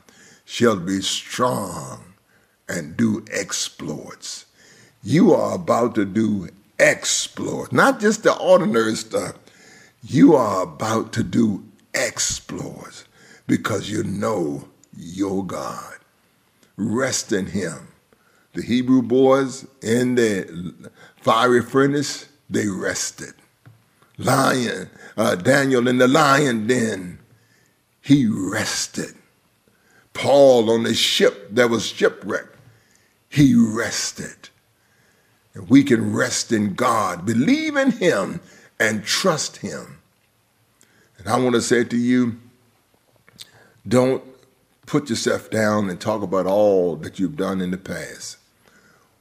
shall 0.45 0.77
be 0.77 1.01
strong 1.03 2.15
and 2.69 2.97
do 2.97 3.25
exploits. 3.31 4.47
You 5.03 5.35
are 5.35 5.55
about 5.55 5.95
to 5.97 6.05
do 6.05 6.49
exploits, 6.79 7.73
not 7.73 8.01
just 8.01 8.23
the 8.23 8.37
ordinary 8.39 8.95
stuff. 8.95 9.35
You 10.03 10.35
are 10.35 10.63
about 10.63 11.13
to 11.15 11.23
do 11.23 11.65
exploits 11.95 13.05
because 13.47 13.91
you 13.91 14.05
know 14.05 14.69
your 15.03 15.45
God. 15.45 15.97
Rest 16.77 17.33
in 17.33 17.47
him. 17.47 17.89
The 18.55 18.63
Hebrew 18.63 19.03
boys 19.03 19.67
in 19.83 20.15
the 20.15 20.91
fiery 21.17 21.63
furnace, 21.63 22.29
they 22.51 22.69
rested. 22.69 23.35
Lion, 24.19 24.91
uh, 25.17 25.37
Daniel 25.37 25.89
in 25.89 25.99
the 25.99 26.09
lion 26.09 26.67
den, 26.67 27.19
he 28.01 28.27
rested. 28.27 29.15
Paul 30.13 30.71
on 30.71 30.83
the 30.83 30.95
ship 30.95 31.49
that 31.55 31.71
was 31.71 31.87
shipwrecked, 31.87 32.57
he 33.29 33.55
rested. 33.55 34.51
And 35.55 35.69
we 35.69 35.83
can 35.83 36.13
rest 36.13 36.53
in 36.53 36.75
God, 36.75 37.25
believe 37.25 37.77
in 37.77 37.93
him, 37.93 38.41
and 38.79 39.05
trust 39.05 39.59
him. 39.59 39.99
And 41.19 41.29
I 41.29 41.39
want 41.39 41.55
to 41.55 41.63
say 41.63 41.85
to 41.85 41.97
you, 41.97 42.39
don't 43.87 44.23
put 44.93 45.09
yourself 45.09 45.49
down 45.49 45.89
and 45.89 45.99
talk 45.99 46.21
about 46.21 46.45
all 46.45 46.97
that 46.97 47.19
you've 47.19 47.35
done 47.35 47.63
in 47.63 47.71
the 47.71 47.79
past. 47.79 48.37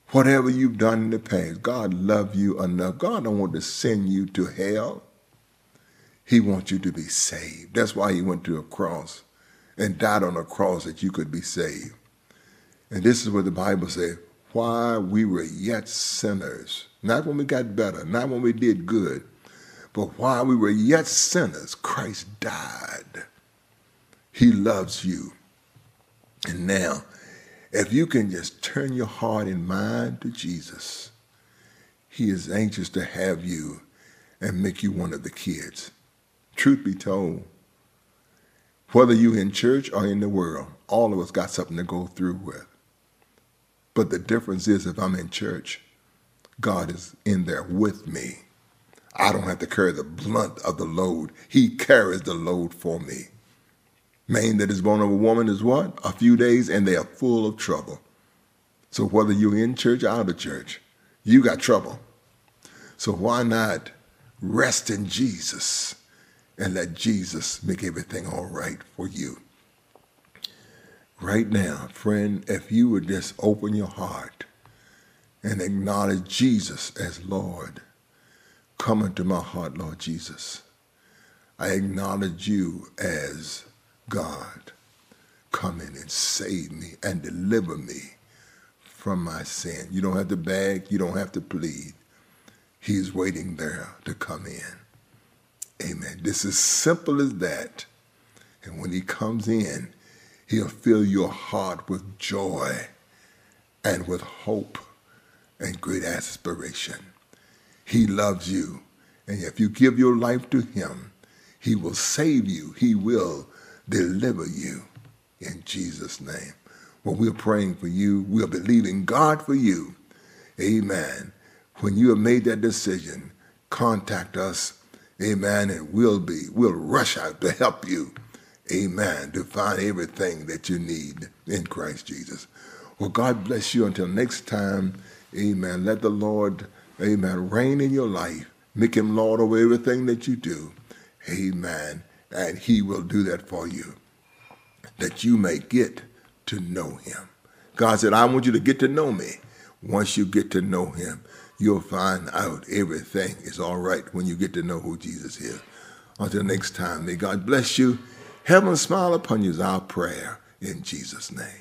Whatever 0.09 0.49
you've 0.49 0.77
done 0.77 1.03
in 1.03 1.09
the 1.11 1.17
past, 1.17 1.61
God 1.61 1.93
loves 1.93 2.37
you 2.37 2.61
enough. 2.61 2.97
God 2.97 3.23
don't 3.23 3.39
want 3.39 3.53
to 3.53 3.61
send 3.61 4.09
you 4.09 4.25
to 4.25 4.47
hell. 4.47 5.01
He 6.25 6.41
wants 6.41 6.71
you 6.71 6.79
to 6.79 6.91
be 6.91 7.03
saved. 7.03 7.73
That's 7.73 7.95
why 7.95 8.11
he 8.11 8.21
went 8.21 8.43
to 8.43 8.57
a 8.57 8.63
cross 8.63 9.23
and 9.77 9.97
died 9.97 10.23
on 10.23 10.35
a 10.35 10.43
cross 10.43 10.83
that 10.83 11.01
you 11.01 11.09
could 11.09 11.31
be 11.31 11.39
saved. 11.39 11.93
And 12.89 13.01
this 13.01 13.21
is 13.21 13.29
what 13.29 13.45
the 13.45 13.51
Bible 13.51 13.87
says, 13.87 14.17
why 14.51 14.97
we 14.97 15.23
were 15.23 15.43
yet 15.43 15.87
sinners, 15.87 16.87
not 17.01 17.25
when 17.25 17.37
we 17.37 17.45
got 17.45 17.77
better, 17.77 18.03
not 18.03 18.27
when 18.27 18.41
we 18.41 18.51
did 18.51 18.85
good, 18.85 19.23
but 19.93 20.19
while 20.19 20.45
we 20.45 20.57
were 20.57 20.69
yet 20.69 21.07
sinners, 21.07 21.75
Christ 21.75 22.41
died. 22.41 23.23
He 24.33 24.51
loves 24.51 25.05
you. 25.05 25.31
And 26.47 26.67
now, 26.67 27.03
if 27.71 27.93
you 27.93 28.07
can 28.07 28.31
just 28.31 28.63
turn 28.63 28.93
your 28.93 29.07
heart 29.07 29.47
and 29.47 29.67
mind 29.67 30.21
to 30.21 30.31
Jesus, 30.31 31.11
he 32.09 32.29
is 32.29 32.51
anxious 32.51 32.89
to 32.89 33.05
have 33.05 33.45
you 33.45 33.81
and 34.41 34.61
make 34.61 34.83
you 34.83 34.91
one 34.91 35.13
of 35.13 35.23
the 35.23 35.29
kids. 35.29 35.91
Truth 36.55 36.83
be 36.85 36.95
told, 36.95 37.43
whether 38.91 39.13
you're 39.13 39.37
in 39.39 39.51
church 39.51 39.91
or 39.93 40.05
in 40.07 40.19
the 40.21 40.29
world, 40.29 40.67
all 40.87 41.13
of 41.13 41.19
us 41.19 41.31
got 41.31 41.51
something 41.51 41.77
to 41.77 41.83
go 41.83 42.07
through 42.07 42.35
with. 42.43 42.67
But 43.93 44.09
the 44.09 44.19
difference 44.19 44.67
is 44.67 44.87
if 44.87 44.99
I'm 44.99 45.15
in 45.15 45.29
church, 45.29 45.81
God 46.61 46.91
is 46.91 47.15
in 47.25 47.45
there 47.45 47.63
with 47.63 48.07
me. 48.07 48.39
I 49.15 49.31
don't 49.33 49.43
have 49.43 49.59
to 49.59 49.67
carry 49.67 49.93
the 49.93 50.03
blunt 50.03 50.59
of 50.59 50.77
the 50.77 50.85
load. 50.85 51.31
He 51.49 51.75
carries 51.75 52.21
the 52.23 52.33
load 52.33 52.73
for 52.73 52.99
me. 52.99 53.29
Man 54.27 54.57
that 54.57 54.71
is 54.71 54.81
born 54.81 55.01
of 55.01 55.09
a 55.09 55.15
woman 55.15 55.47
is 55.47 55.63
what? 55.63 55.97
A 56.03 56.11
few 56.11 56.37
days 56.37 56.69
and 56.69 56.87
they 56.87 56.95
are 56.95 57.03
full 57.03 57.45
of 57.45 57.57
trouble. 57.57 57.99
So 58.91 59.05
whether 59.05 59.31
you're 59.31 59.57
in 59.57 59.75
church 59.75 60.03
or 60.03 60.09
out 60.09 60.29
of 60.29 60.37
church, 60.37 60.81
you 61.23 61.43
got 61.43 61.59
trouble. 61.59 61.99
So 62.97 63.11
why 63.11 63.43
not 63.43 63.91
rest 64.41 64.89
in 64.89 65.07
Jesus 65.07 65.95
and 66.57 66.73
let 66.73 66.93
Jesus 66.93 67.63
make 67.63 67.83
everything 67.83 68.27
all 68.27 68.45
right 68.45 68.79
for 68.95 69.07
you? 69.07 69.39
Right 71.19 71.47
now, 71.47 71.87
friend, 71.93 72.43
if 72.47 72.71
you 72.71 72.89
would 72.89 73.07
just 73.07 73.35
open 73.39 73.75
your 73.75 73.87
heart 73.87 74.45
and 75.43 75.61
acknowledge 75.61 76.27
Jesus 76.27 76.95
as 76.97 77.23
Lord, 77.23 77.81
come 78.77 79.03
into 79.03 79.23
my 79.23 79.39
heart, 79.39 79.77
Lord 79.77 79.99
Jesus. 79.99 80.63
I 81.59 81.69
acknowledge 81.69 82.47
you 82.47 82.87
as 82.97 83.65
God, 84.11 84.73
come 85.53 85.79
in 85.79 85.95
and 85.95 86.11
save 86.11 86.73
me 86.73 86.95
and 87.01 87.21
deliver 87.21 87.77
me 87.77 88.15
from 88.81 89.23
my 89.23 89.43
sin. 89.43 89.87
You 89.89 90.01
don't 90.01 90.17
have 90.17 90.27
to 90.27 90.35
beg, 90.35 90.91
you 90.91 90.97
don't 90.97 91.15
have 91.17 91.31
to 91.31 91.41
plead. 91.41 91.93
He's 92.77 93.13
waiting 93.13 93.55
there 93.55 93.95
to 94.03 94.13
come 94.13 94.45
in. 94.47 95.89
Amen. 95.89 96.19
This 96.23 96.43
is 96.43 96.59
simple 96.59 97.21
as 97.21 97.35
that. 97.35 97.85
And 98.65 98.81
when 98.81 98.91
he 98.91 98.99
comes 98.99 99.47
in, 99.47 99.93
he'll 100.45 100.67
fill 100.67 101.05
your 101.05 101.29
heart 101.29 101.89
with 101.89 102.19
joy 102.19 102.87
and 103.85 104.09
with 104.09 104.21
hope 104.21 104.77
and 105.57 105.79
great 105.79 106.03
aspiration. 106.03 106.99
He 107.85 108.07
loves 108.07 108.51
you. 108.51 108.81
And 109.25 109.41
if 109.41 109.57
you 109.57 109.69
give 109.69 109.97
your 109.97 110.17
life 110.17 110.49
to 110.49 110.59
him, 110.59 111.13
he 111.57 111.75
will 111.75 111.93
save 111.93 112.49
you. 112.49 112.73
He 112.73 112.93
will 112.93 113.47
deliver 113.91 114.47
you 114.47 114.83
in 115.39 115.61
Jesus' 115.65 116.19
name. 116.19 116.53
Well, 117.03 117.15
we're 117.15 117.33
praying 117.33 117.75
for 117.75 117.87
you. 117.87 118.25
We're 118.27 118.47
believing 118.47 119.05
God 119.05 119.43
for 119.43 119.53
you. 119.53 119.95
Amen. 120.59 121.33
When 121.77 121.97
you 121.97 122.09
have 122.09 122.17
made 122.17 122.45
that 122.45 122.61
decision, 122.61 123.31
contact 123.69 124.37
us. 124.37 124.79
Amen. 125.21 125.69
And 125.69 125.93
we'll 125.93 126.19
be, 126.19 126.43
we'll 126.53 126.73
rush 126.73 127.17
out 127.17 127.41
to 127.41 127.51
help 127.51 127.87
you. 127.87 128.13
Amen. 128.71 129.31
To 129.31 129.43
find 129.43 129.79
everything 129.79 130.45
that 130.45 130.69
you 130.69 130.79
need 130.79 131.29
in 131.45 131.65
Christ 131.67 132.05
Jesus. 132.05 132.47
Well, 132.99 133.09
God 133.09 133.43
bless 133.43 133.73
you 133.73 133.85
until 133.85 134.07
next 134.07 134.47
time. 134.47 134.93
Amen. 135.37 135.83
Let 135.85 136.01
the 136.01 136.09
Lord, 136.09 136.67
amen, 137.01 137.49
reign 137.49 137.81
in 137.81 137.91
your 137.91 138.07
life. 138.07 138.49
Make 138.75 138.95
him 138.95 139.15
Lord 139.15 139.41
over 139.41 139.57
everything 139.57 140.05
that 140.05 140.27
you 140.27 140.35
do. 140.35 140.71
Amen. 141.29 142.03
And 142.33 142.57
he 142.57 142.81
will 142.81 143.01
do 143.01 143.23
that 143.23 143.47
for 143.47 143.67
you, 143.67 143.95
that 144.99 145.23
you 145.23 145.37
may 145.37 145.59
get 145.59 146.03
to 146.47 146.59
know 146.59 146.95
him. 146.95 147.29
God 147.75 147.99
said, 147.99 148.13
I 148.13 148.25
want 148.25 148.45
you 148.45 148.51
to 148.51 148.59
get 148.59 148.79
to 148.79 148.87
know 148.87 149.11
me. 149.11 149.31
Once 149.81 150.15
you 150.15 150.25
get 150.25 150.51
to 150.51 150.61
know 150.61 150.91
him, 150.91 151.23
you'll 151.59 151.81
find 151.81 152.29
out 152.33 152.65
everything 152.71 153.35
is 153.41 153.59
all 153.59 153.77
right 153.77 154.03
when 154.13 154.25
you 154.25 154.35
get 154.35 154.53
to 154.53 154.63
know 154.63 154.79
who 154.79 154.97
Jesus 154.97 155.39
is. 155.39 155.59
Until 156.19 156.43
next 156.43 156.75
time, 156.75 157.05
may 157.05 157.15
God 157.15 157.45
bless 157.45 157.77
you. 157.77 157.99
Heaven 158.43 158.75
smile 158.75 159.13
upon 159.13 159.43
you 159.43 159.49
is 159.49 159.59
our 159.59 159.81
prayer 159.81 160.39
in 160.59 160.83
Jesus' 160.83 161.31
name. 161.31 161.60